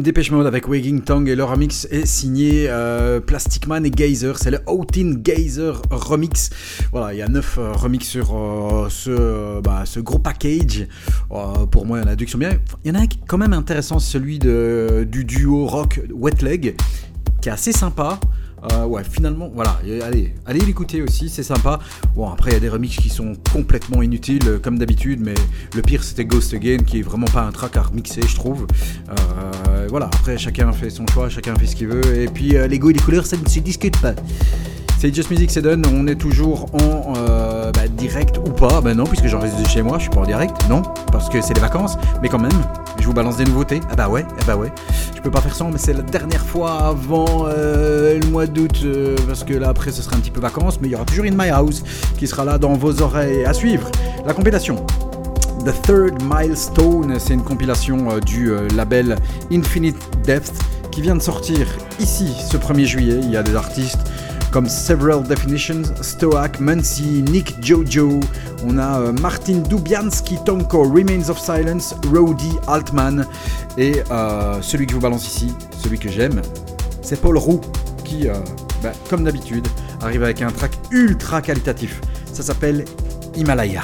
Dépêche 0.07 0.31
Mode 0.31 0.47
avec 0.47 0.69
Wagging 0.69 1.01
Tongue 1.01 1.27
et 1.27 1.35
leur 1.35 1.49
remix 1.49 1.85
est 1.91 2.05
signé 2.05 2.67
euh, 2.69 3.19
Plastic 3.19 3.67
Man 3.67 3.85
et 3.85 3.91
Geyser. 3.93 4.31
C'est 4.38 4.51
le 4.51 4.59
Outin 4.65 5.15
Geyser 5.21 5.73
remix. 5.91 6.49
Voilà, 6.93 7.13
il 7.13 7.17
y 7.17 7.21
a 7.21 7.27
9 7.27 7.57
euh, 7.57 7.73
remix 7.73 8.07
sur 8.07 8.34
euh, 8.34 8.88
ce, 8.89 9.59
bah, 9.59 9.84
ce 9.84 9.99
gros 9.99 10.17
package. 10.17 10.88
Pour 11.71 11.85
moi, 11.85 11.97
il 11.99 12.03
y 12.03 12.05
en 12.05 12.07
a 12.07 12.15
deux 12.15 12.23
qui 12.23 12.31
sont 12.31 12.38
bien. 12.38 12.57
Il 12.85 12.88
y 12.88 12.95
en 12.95 12.97
a 12.97 13.01
un 13.01 13.07
qui 13.07 13.17
est 13.17 13.27
quand 13.27 13.38
même 13.38 13.51
intéressant, 13.51 13.99
celui 13.99 14.39
du 14.39 15.25
duo 15.25 15.65
rock 15.65 15.99
Wet 16.13 16.41
Leg, 16.41 16.77
qui 17.41 17.49
est 17.49 17.51
assez 17.51 17.73
sympa. 17.73 18.17
Ouais, 18.88 19.03
finalement, 19.03 19.49
voilà, 19.53 19.79
allez, 20.03 20.34
allez 20.45 20.59
l'écouter 20.59 21.01
aussi, 21.01 21.29
c'est 21.29 21.43
sympa. 21.43 21.79
Bon, 22.15 22.29
après, 22.29 22.51
il 22.51 22.53
y 22.53 22.57
a 22.57 22.59
des 22.59 22.69
remixes 22.69 22.97
qui 22.97 23.09
sont 23.09 23.34
complètement 23.53 24.01
inutiles, 24.01 24.59
comme 24.61 24.77
d'habitude, 24.77 25.19
mais 25.21 25.35
le 25.73 25.81
pire, 25.81 26.03
c'était 26.03 26.25
Ghost 26.25 26.53
Again, 26.53 26.79
qui 26.79 26.99
est 26.99 27.01
vraiment 27.01 27.27
pas 27.27 27.43
un 27.43 27.51
track 27.51 27.77
à 27.77 27.84
remixer, 27.84 28.21
je 28.27 28.35
trouve. 28.35 28.67
Euh, 29.88 29.89
voilà, 29.89 30.07
après, 30.07 30.38
chacun 30.38 30.72
fait 30.72 30.89
son 30.89 31.05
choix, 31.07 31.30
chacun 31.30 31.55
fait 31.55 31.65
ce 31.65 31.76
qu'il 31.76 31.88
veut, 31.88 32.15
et 32.15 32.27
puis 32.27 32.55
euh, 32.55 32.68
les 32.68 32.80
goûts 32.80 32.89
et 32.89 32.93
les 32.93 32.99
couleurs, 32.99 33.26
ça 33.26 33.38
ne 33.38 33.47
se 33.47 33.59
discute 33.59 33.99
pas. 34.01 34.14
C'est 34.99 35.14
Just 35.14 35.30
Music, 35.30 35.51
c'est. 35.51 35.64
On 35.65 36.07
est 36.07 36.15
toujours 36.15 36.65
en 36.73 37.14
euh, 37.18 37.72
bah, 37.72 37.88
direct 37.88 38.39
ou 38.39 38.49
pas? 38.49 38.81
Ben 38.81 38.97
non, 38.97 39.03
puisque 39.03 39.27
j'enregistre 39.27 39.69
chez 39.69 39.84
moi, 39.84 39.97
je 39.97 40.03
suis 40.03 40.09
pas 40.09 40.22
en 40.22 40.26
direct. 40.26 40.57
Non, 40.69 40.81
parce 41.11 41.30
que 41.30 41.39
c'est 41.39 41.53
les 41.53 41.61
vacances. 41.61 41.97
Mais 42.23 42.30
quand 42.30 42.39
même, 42.39 42.49
je 42.99 43.05
vous 43.05 43.14
balance 43.14 43.38
des 43.38 43.43
nouveautés. 43.43 43.80
Ah 43.91 43.95
bah 43.95 44.09
ouais, 44.09 44.26
ah 44.27 44.43
bah 44.47 44.55
ouais. 44.55 44.72
Je 45.15 45.22
peux 45.22 45.30
pas 45.30 45.41
faire 45.41 45.55
sans, 45.55 45.69
mais 45.69 45.77
c'est 45.77 45.93
la 45.93 46.01
dernière 46.01 46.43
fois 46.43 46.88
avant 46.88 47.45
le 47.45 48.27
mois 48.31 48.47
d'août, 48.47 48.88
parce 49.27 49.43
que 49.43 49.53
là 49.53 49.69
après 49.69 49.91
ce 49.91 50.01
sera 50.01 50.15
un 50.15 50.19
petit 50.19 50.31
peu 50.31 50.41
vacances. 50.41 50.80
Mais 50.81 50.88
il 50.88 50.91
y 50.91 50.95
aura 50.95 51.05
toujours 51.05 51.26
In 51.26 51.35
My 51.38 51.49
House 51.49 51.84
qui 52.18 52.26
sera 52.26 52.43
là 52.43 52.57
dans 52.57 52.73
vos 52.73 52.99
oreilles 53.03 53.45
à 53.45 53.53
suivre. 53.53 53.91
La 54.26 54.34
compilation. 54.34 54.84
The 55.68 55.81
Third 55.81 56.23
Milestone, 56.23 57.19
c'est 57.19 57.34
une 57.34 57.44
compilation 57.44 58.10
euh, 58.10 58.22
du 58.22 58.52
euh, 58.53 58.69
label 58.69 59.18
Infinite 59.52 59.98
Depth 60.26 60.53
qui 60.91 61.02
vient 61.02 61.18
de 61.18 61.22
sortir 61.22 61.68
ici 61.99 62.34
ce 62.49 62.56
1er 62.56 62.85
juillet. 62.85 63.19
Il 63.22 63.31
y 63.31 63.35
a 63.35 63.44
des 63.44 63.53
artistes 63.53 63.99
comme 64.53 64.69
Several 64.69 65.23
Definitions, 65.23 65.84
Stoac, 66.02 66.61
Muncie, 66.61 67.22
Nick 67.22 67.61
Jojo. 67.61 68.22
On 68.65 68.77
a 68.77 69.02
euh, 69.02 69.11
Martin 69.11 69.57
Dubianski, 69.57 70.38
Tonko, 70.45 70.84
Remains 70.84 71.27
of 71.30 71.38
Silence, 71.38 71.94
Rody 72.14 72.53
Altman. 72.68 73.26
Et 73.77 74.03
celui 74.61 74.85
que 74.85 74.91
je 74.91 74.95
vous 74.95 75.02
balance 75.02 75.27
ici, 75.27 75.53
celui 75.84 75.99
que 75.99 76.07
j'aime, 76.07 76.41
c'est 77.02 77.19
Paul 77.19 77.38
Roux 77.38 77.60
qui, 78.06 78.27
bah, 78.81 78.94
comme 79.10 79.26
d'habitude, 79.26 79.68
arrive 80.02 80.23
avec 80.23 80.41
un 80.41 80.49
track 80.49 80.72
ultra 80.91 81.41
qualitatif. 81.41 81.99
Ça 82.31 82.41
s'appelle 82.41 82.85
Himalaya. 83.35 83.84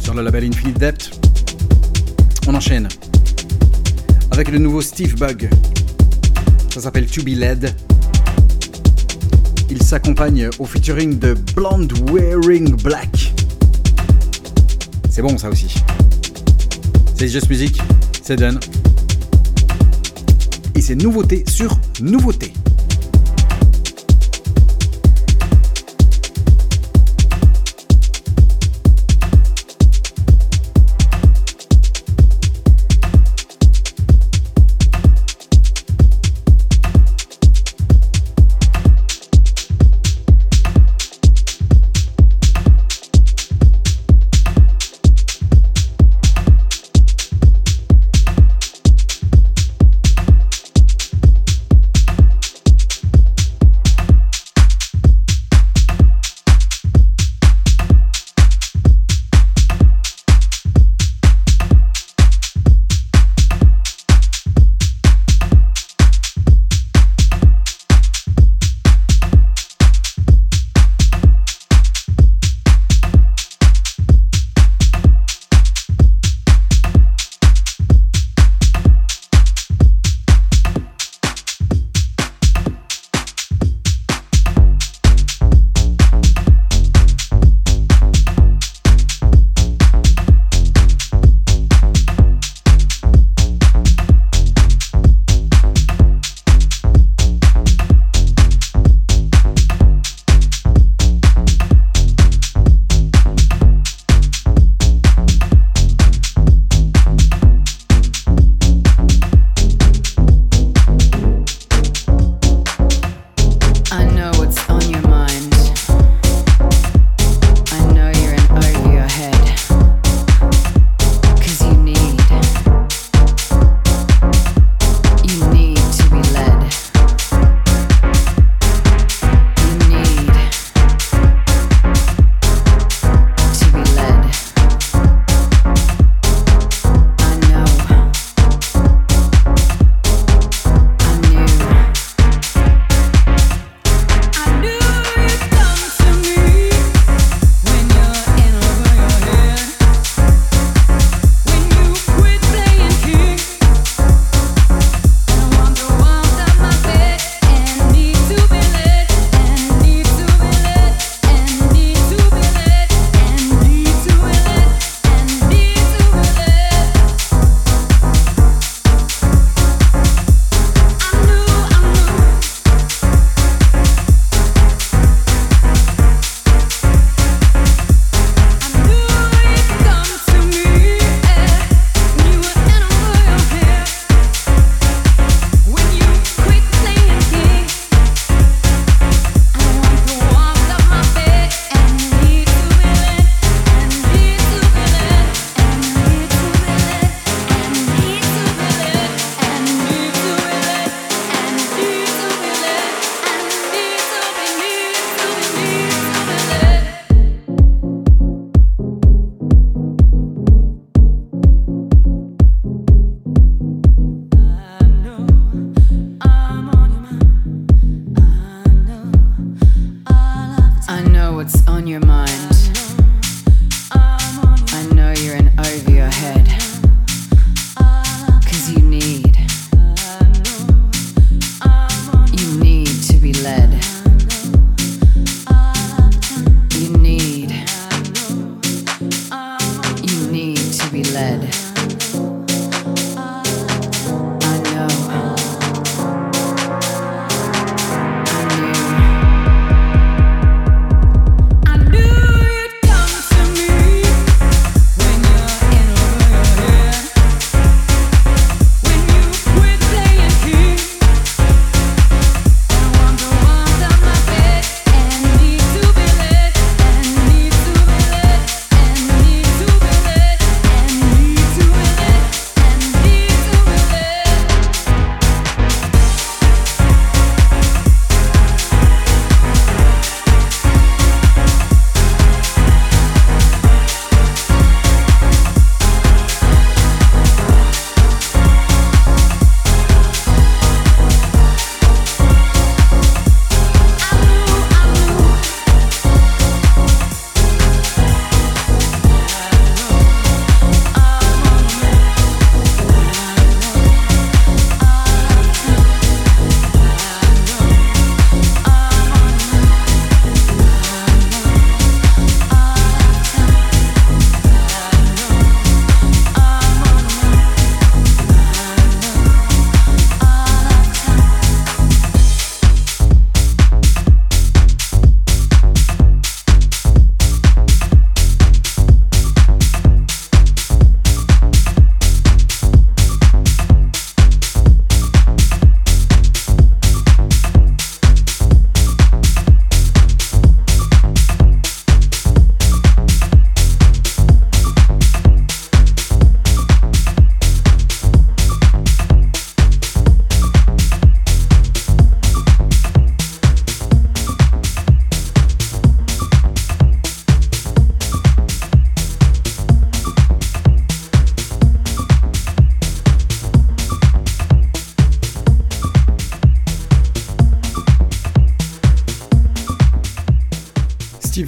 Sur 0.00 0.14
le 0.14 0.22
label 0.22 0.44
Infinite 0.44 0.78
Depth. 0.78 1.10
On 2.46 2.54
enchaîne 2.54 2.88
avec 4.30 4.50
le 4.50 4.56
nouveau 4.56 4.80
Steve 4.80 5.14
Bug. 5.18 5.50
Ça 6.72 6.80
s'appelle 6.80 7.04
To 7.08 7.22
Be 7.22 7.28
Led. 7.28 7.74
Il 9.68 9.82
s'accompagne 9.82 10.48
au 10.58 10.64
featuring 10.64 11.18
de 11.18 11.34
Blonde 11.54 11.92
Wearing 12.10 12.74
Black. 12.76 13.34
C'est 15.10 15.20
bon 15.20 15.36
ça 15.36 15.50
aussi. 15.50 15.74
C'est 17.18 17.28
Just 17.28 17.50
Music, 17.50 17.82
c'est 18.22 18.36
done. 18.36 18.58
Et 20.74 20.80
c'est 20.80 20.96
nouveauté 20.96 21.44
sur 21.46 21.78
nouveauté. 22.00 22.54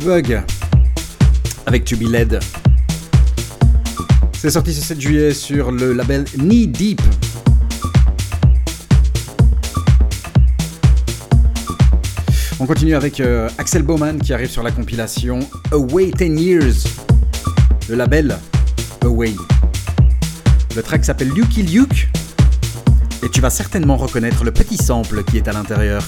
Bug 0.04 0.42
avec 1.66 1.84
To 1.84 1.96
Be 1.96 2.02
Led. 2.02 2.38
C'est 4.32 4.50
sorti 4.50 4.72
ce 4.72 4.80
7 4.80 5.00
juillet 5.00 5.34
sur 5.34 5.72
le 5.72 5.92
label 5.92 6.24
Knee 6.36 6.66
Deep. 6.66 7.00
On 12.60 12.66
continue 12.66 12.94
avec 12.94 13.20
euh, 13.20 13.48
Axel 13.58 13.82
Bowman 13.82 14.18
qui 14.18 14.32
arrive 14.32 14.50
sur 14.50 14.62
la 14.62 14.70
compilation 14.70 15.40
Away 15.72 16.10
10 16.10 16.40
Years. 16.40 16.74
Le 17.88 17.96
label 17.96 18.38
Away. 19.02 19.34
Le 20.76 20.82
track 20.82 21.04
s'appelle 21.04 21.30
Lucky 21.30 21.62
Luke. 21.62 22.08
Et 23.24 23.28
tu 23.30 23.40
vas 23.40 23.50
certainement 23.50 23.96
reconnaître 23.96 24.44
le 24.44 24.52
petit 24.52 24.76
sample 24.76 25.24
qui 25.24 25.36
est 25.38 25.48
à 25.48 25.52
l'intérieur. 25.52 26.02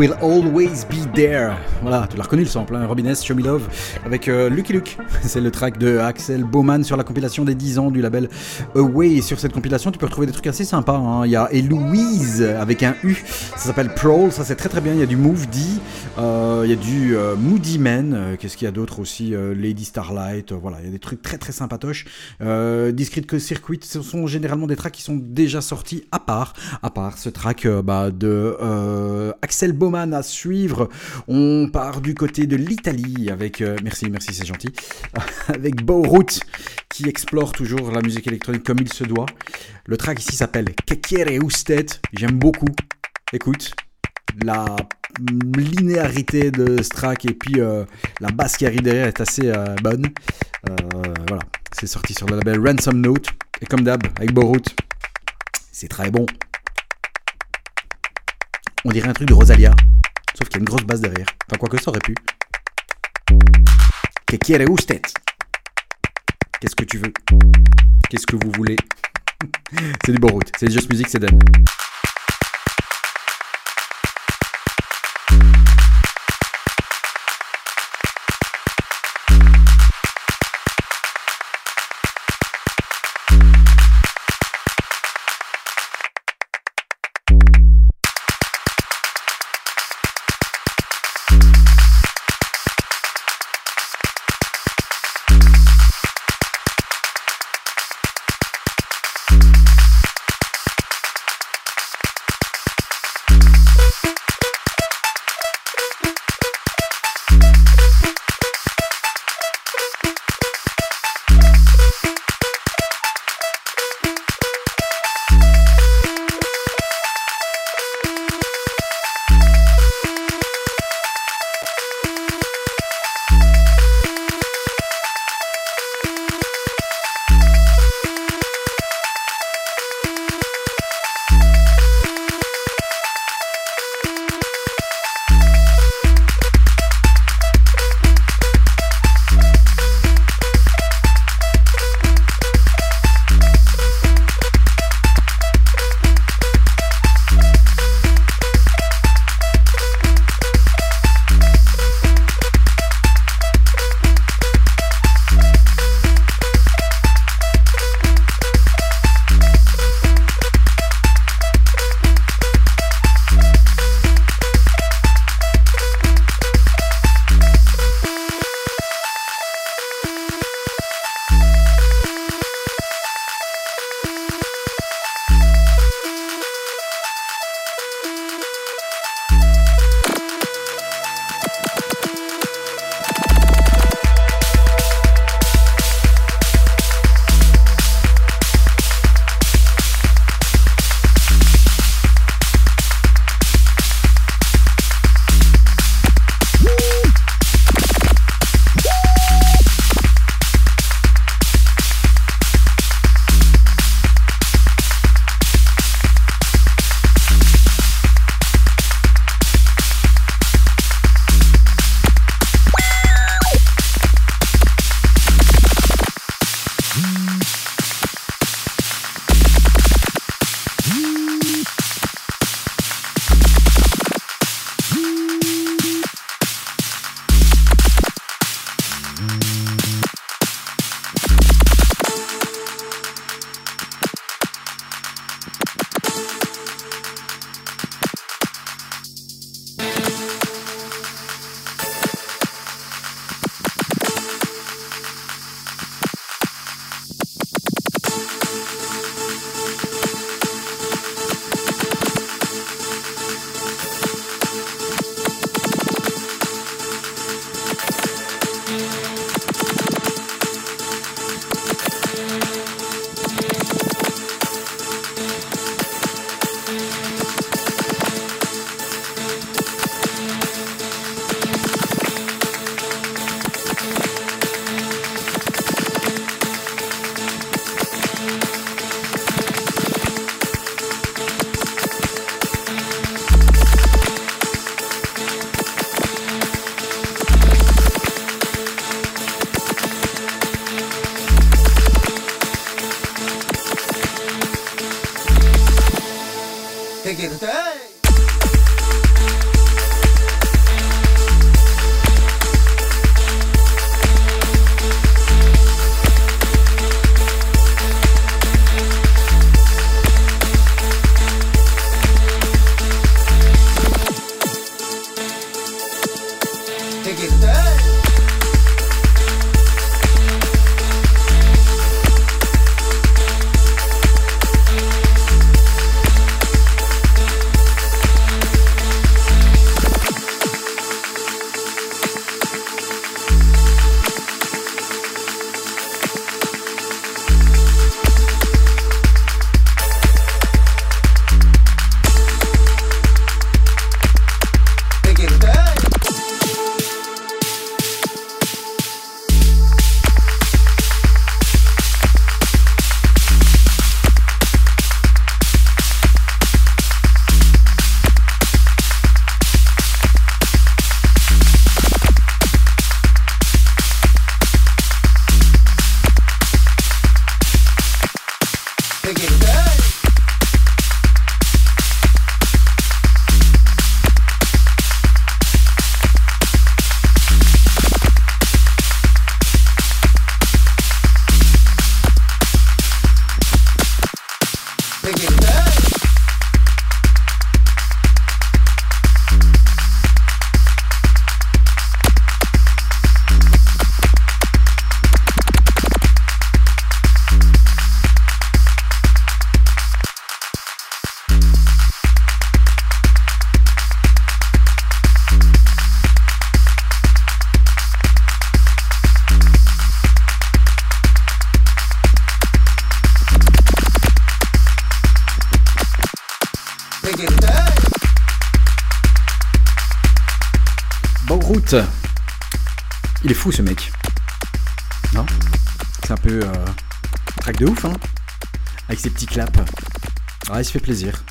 Will 0.00 0.14
Always 0.22 0.86
Be 0.88 1.12
There. 1.14 1.52
Voilà, 1.82 2.08
tu 2.10 2.16
l'as 2.16 2.22
reconnu 2.22 2.44
le 2.44 2.48
sample, 2.48 2.74
hein, 2.74 2.86
Robin 2.86 3.04
S. 3.04 3.22
Show 3.22 3.34
Me 3.34 3.42
Love, 3.42 3.68
avec 4.02 4.28
euh, 4.28 4.48
Lucky 4.48 4.72
Luke. 4.72 4.96
C'est 5.22 5.42
le 5.42 5.50
track 5.50 5.76
de 5.76 5.98
Axel 5.98 6.42
Bowman 6.42 6.82
sur 6.84 6.96
la 6.96 7.04
compilation 7.04 7.44
des 7.44 7.54
10 7.54 7.78
ans 7.78 7.90
du 7.90 8.00
label 8.00 8.30
Away. 8.74 9.16
Et 9.16 9.20
sur 9.20 9.38
cette 9.38 9.52
compilation, 9.52 9.92
tu 9.92 9.98
peux 9.98 10.06
retrouver 10.06 10.26
des 10.26 10.32
trucs 10.32 10.46
assez 10.46 10.64
sympas. 10.64 10.96
hein. 10.96 11.26
Il 11.26 11.32
y 11.32 11.36
a 11.36 11.52
Eloise 11.52 12.40
avec 12.40 12.82
un 12.82 12.94
U, 13.04 13.14
ça 13.56 13.58
s'appelle 13.58 13.92
Prowl, 13.92 14.32
ça 14.32 14.42
c'est 14.42 14.56
très 14.56 14.70
très 14.70 14.80
bien. 14.80 14.94
Il 14.94 15.00
y 15.00 15.02
a 15.02 15.06
du 15.06 15.16
Move 15.16 15.46
D, 15.50 15.58
euh, 16.18 16.62
il 16.64 16.70
y 16.70 16.72
a 16.72 16.76
du 16.76 17.14
euh, 17.14 17.36
Moody 17.36 17.78
Man, 17.78 18.14
euh, 18.14 18.36
qu'est-ce 18.38 18.56
qu'il 18.56 18.64
y 18.64 18.68
a 18.68 18.72
d'autre 18.72 19.00
aussi 19.00 19.34
Lady 19.54 19.84
Starlight, 19.84 20.52
voilà, 20.52 20.78
il 20.80 20.86
y 20.86 20.88
a 20.88 20.92
des 20.92 20.98
trucs 20.98 21.20
très 21.20 21.36
très 21.36 21.52
sympatoches. 21.52 22.06
Discrete 22.40 23.38
Circuit, 23.38 23.80
ce 23.82 24.00
sont 24.00 24.26
généralement 24.26 24.66
des 24.66 24.76
tracks 24.76 24.94
qui 24.94 25.02
sont 25.02 25.18
déjà 25.20 25.60
sortis 25.60 26.04
à 26.10 26.20
part, 26.20 26.54
à 26.82 26.88
part 26.88 27.18
ce 27.18 27.28
track 27.28 27.66
bah, 27.84 28.10
de 28.10 28.56
Axel 29.42 29.72
Bowman 29.72 30.12
à 30.12 30.22
suivre. 30.22 30.88
On 31.28 31.68
part 31.72 32.00
du 32.00 32.14
côté 32.14 32.46
de 32.46 32.56
l'Italie 32.56 33.30
avec, 33.30 33.60
euh, 33.60 33.76
merci, 33.82 34.08
merci, 34.10 34.34
c'est 34.34 34.46
gentil, 34.46 34.72
avec 35.48 35.84
Bowroot 35.84 36.40
qui 36.88 37.08
explore 37.08 37.52
toujours 37.52 37.90
la 37.90 38.02
musique 38.02 38.26
électronique 38.26 38.64
comme 38.64 38.78
il 38.80 38.92
se 38.92 39.04
doit. 39.04 39.26
Le 39.86 39.96
track 39.96 40.20
ici 40.20 40.36
s'appelle 40.36 40.66
Kekere 40.86 41.42
Usted, 41.44 41.90
j'aime 42.12 42.38
beaucoup. 42.38 42.74
Écoute, 43.32 43.72
la 44.44 44.76
linéarité 45.56 46.50
de 46.50 46.82
ce 46.82 46.88
track 46.88 47.24
et 47.26 47.34
puis 47.34 47.60
euh, 47.60 47.84
la 48.20 48.30
basse 48.30 48.56
qui 48.56 48.66
arrive 48.66 48.82
derrière 48.82 49.06
est 49.06 49.20
assez 49.20 49.48
euh, 49.48 49.74
bonne. 49.82 50.06
Voilà, 51.28 51.42
c'est 51.72 51.86
sorti 51.86 52.12
sur 52.12 52.26
le 52.26 52.36
label 52.36 52.60
Ransom 52.60 53.00
Note 53.00 53.28
et 53.60 53.66
comme 53.66 53.82
d'hab 53.82 54.02
avec 54.16 54.32
Bowroot, 54.32 54.74
c'est 55.72 55.88
très 55.88 56.10
bon. 56.10 56.26
On 58.84 58.90
dirait 58.90 59.08
un 59.08 59.12
truc 59.12 59.28
de 59.28 59.34
Rosalia, 59.34 59.74
sauf 60.38 60.48
qu'il 60.48 60.54
y 60.54 60.56
a 60.56 60.60
une 60.60 60.64
grosse 60.64 60.84
basse 60.84 61.02
derrière. 61.02 61.26
Enfin, 61.46 61.58
quoi 61.58 61.68
que 61.68 61.82
ça 61.82 61.90
aurait 61.90 62.00
pu. 62.00 62.14
Que 64.26 64.36
quiere 64.36 64.64
usted? 64.70 65.02
Qu'est-ce 66.60 66.74
que 66.74 66.84
tu 66.84 66.96
veux? 66.96 67.12
Qu'est-ce 68.08 68.26
que 68.26 68.36
vous 68.36 68.50
voulez? 68.52 68.76
C'est 70.04 70.12
du 70.12 70.18
Bowroot, 70.18 70.50
c'est 70.58 70.70
Just 70.70 70.90
Music, 70.90 71.08
c'est 71.08 71.18
Dan. 71.18 71.38
que, 297.16 297.28
que, 297.28 297.38
que, 297.38 297.79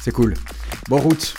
c'est 0.01 0.11
cool. 0.11 0.33
Bonne 0.87 1.01
route. 1.01 1.35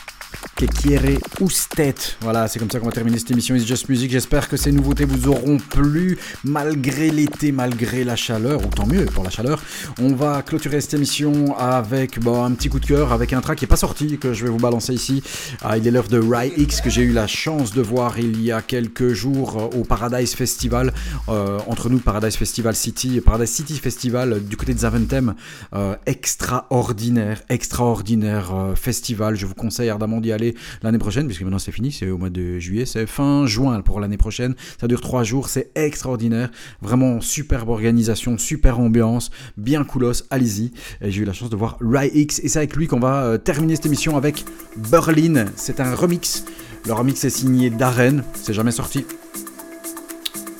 Quiere 0.80 1.18
usted 1.42 1.94
Voilà, 2.22 2.48
c'est 2.48 2.58
comme 2.58 2.70
ça 2.70 2.78
qu'on 2.78 2.86
va 2.86 2.92
terminer 2.92 3.18
cette 3.18 3.30
émission 3.30 3.54
It's 3.54 3.66
Just 3.66 3.90
Music. 3.90 4.10
J'espère 4.10 4.48
que 4.48 4.56
ces 4.56 4.72
nouveautés 4.72 5.04
vous 5.04 5.28
auront 5.28 5.58
plu 5.58 6.16
malgré 6.42 7.10
l'été, 7.10 7.52
malgré 7.52 8.02
la 8.02 8.16
chaleur, 8.16 8.64
ou 8.64 8.68
tant 8.68 8.86
mieux 8.86 9.04
pour 9.04 9.22
la 9.22 9.28
chaleur. 9.28 9.62
On 10.00 10.14
va 10.14 10.40
clôturer 10.40 10.80
cette 10.80 10.94
émission 10.94 11.54
avec 11.58 12.18
bon, 12.18 12.42
un 12.42 12.52
petit 12.52 12.70
coup 12.70 12.80
de 12.80 12.86
cœur, 12.86 13.12
avec 13.12 13.34
un 13.34 13.42
track 13.42 13.58
qui 13.58 13.64
n'est 13.64 13.68
pas 13.68 13.76
sorti, 13.76 14.16
que 14.16 14.32
je 14.32 14.44
vais 14.44 14.50
vous 14.50 14.56
balancer 14.56 14.94
ici. 14.94 15.22
Ah, 15.60 15.76
il 15.76 15.86
est 15.86 15.90
l'heure 15.90 16.08
de 16.08 16.18
Rai 16.18 16.50
que 16.50 16.88
j'ai 16.88 17.02
eu 17.02 17.12
la 17.12 17.26
chance 17.26 17.74
de 17.74 17.82
voir 17.82 18.18
il 18.18 18.40
y 18.40 18.50
a 18.50 18.62
quelques 18.62 19.12
jours 19.12 19.58
euh, 19.58 19.78
au 19.78 19.84
Paradise 19.84 20.34
Festival. 20.34 20.94
Euh, 21.28 21.58
entre 21.66 21.90
nous, 21.90 21.98
Paradise 21.98 22.36
Festival 22.36 22.74
City, 22.74 23.20
Paradise 23.20 23.50
City 23.50 23.76
Festival 23.78 24.32
euh, 24.32 24.40
du 24.40 24.56
côté 24.56 24.72
de 24.72 24.78
Zaventem. 24.78 25.34
Euh, 25.74 25.94
extraordinaire, 26.06 27.42
extraordinaire 27.50 28.54
euh, 28.54 28.74
festival. 28.74 29.36
Je 29.36 29.44
vous 29.44 29.54
conseille 29.54 29.90
ardemment 29.90 30.20
d'y 30.20 30.32
aller 30.32 30.54
l'année 30.82 30.98
prochaine, 30.98 31.26
puisque 31.26 31.42
maintenant 31.42 31.58
c'est 31.58 31.72
fini, 31.72 31.92
c'est 31.92 32.10
au 32.10 32.18
mois 32.18 32.30
de 32.30 32.58
juillet, 32.58 32.86
c'est 32.86 33.06
fin 33.06 33.46
juin 33.46 33.80
pour 33.80 34.00
l'année 34.00 34.16
prochaine. 34.16 34.54
Ça 34.80 34.88
dure 34.88 35.00
trois 35.00 35.24
jours, 35.24 35.48
c'est 35.48 35.70
extraordinaire. 35.74 36.50
Vraiment 36.80 37.20
superbe 37.20 37.68
organisation, 37.68 38.38
super 38.38 38.80
ambiance, 38.80 39.30
bien 39.56 39.84
coolos, 39.84 40.24
allez-y. 40.30 40.72
J'ai 41.00 41.22
eu 41.22 41.24
la 41.24 41.32
chance 41.32 41.50
de 41.50 41.56
voir 41.56 41.78
Rai 41.80 42.10
X, 42.12 42.40
et 42.42 42.48
c'est 42.48 42.58
avec 42.58 42.76
lui 42.76 42.86
qu'on 42.86 43.00
va 43.00 43.24
euh, 43.24 43.38
terminer 43.38 43.76
cette 43.76 43.86
émission 43.86 44.16
avec 44.16 44.44
Berlin. 44.76 45.46
C'est 45.56 45.80
un 45.80 45.94
remix. 45.94 46.44
Le 46.86 46.92
remix 46.92 47.22
est 47.24 47.30
signé 47.30 47.70
Darren, 47.70 48.22
c'est 48.34 48.54
jamais 48.54 48.70
sorti. 48.70 49.04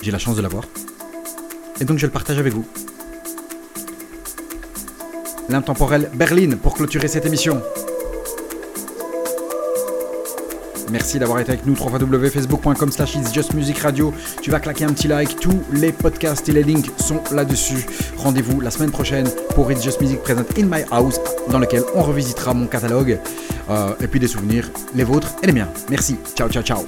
J'ai 0.01 0.11
la 0.11 0.19
chance 0.19 0.35
de 0.35 0.41
l'avoir. 0.41 0.63
Et 1.79 1.85
donc 1.85 1.97
je 1.97 2.05
le 2.05 2.11
partage 2.11 2.37
avec 2.37 2.53
vous. 2.53 2.65
L'intemporel 5.49 6.09
Berlin 6.13 6.57
pour 6.61 6.75
clôturer 6.75 7.07
cette 7.07 7.25
émission. 7.25 7.61
Merci 10.91 11.19
d'avoir 11.19 11.39
été 11.39 11.53
avec 11.53 11.65
nous, 11.65 11.73
www.facebook.com 11.73 12.91
slash 12.91 13.15
It's 13.15 13.33
Just 13.33 13.53
Music 13.53 13.79
Radio. 13.79 14.13
Tu 14.41 14.51
vas 14.51 14.59
claquer 14.59 14.83
un 14.83 14.91
petit 14.91 15.07
like, 15.07 15.39
tous 15.39 15.61
les 15.71 15.93
podcasts 15.93 16.49
et 16.49 16.51
les 16.51 16.63
links 16.63 16.91
sont 16.97 17.21
là-dessus. 17.31 17.85
Rendez-vous 18.17 18.59
la 18.59 18.71
semaine 18.71 18.91
prochaine 18.91 19.29
pour 19.55 19.71
It's 19.71 19.81
Just 19.81 20.01
Music 20.01 20.21
Present 20.21 20.45
in 20.57 20.65
My 20.65 20.83
House, 20.91 21.19
dans 21.49 21.59
lequel 21.59 21.83
on 21.95 22.01
revisitera 22.01 22.53
mon 22.53 22.67
catalogue, 22.67 23.19
euh, 23.69 23.93
et 24.01 24.07
puis 24.07 24.19
des 24.19 24.27
souvenirs, 24.27 24.69
les 24.93 25.05
vôtres 25.05 25.33
et 25.41 25.47
les 25.47 25.53
miens. 25.53 25.69
Merci, 25.89 26.17
ciao 26.35 26.49
ciao 26.49 26.61
ciao. 26.61 26.85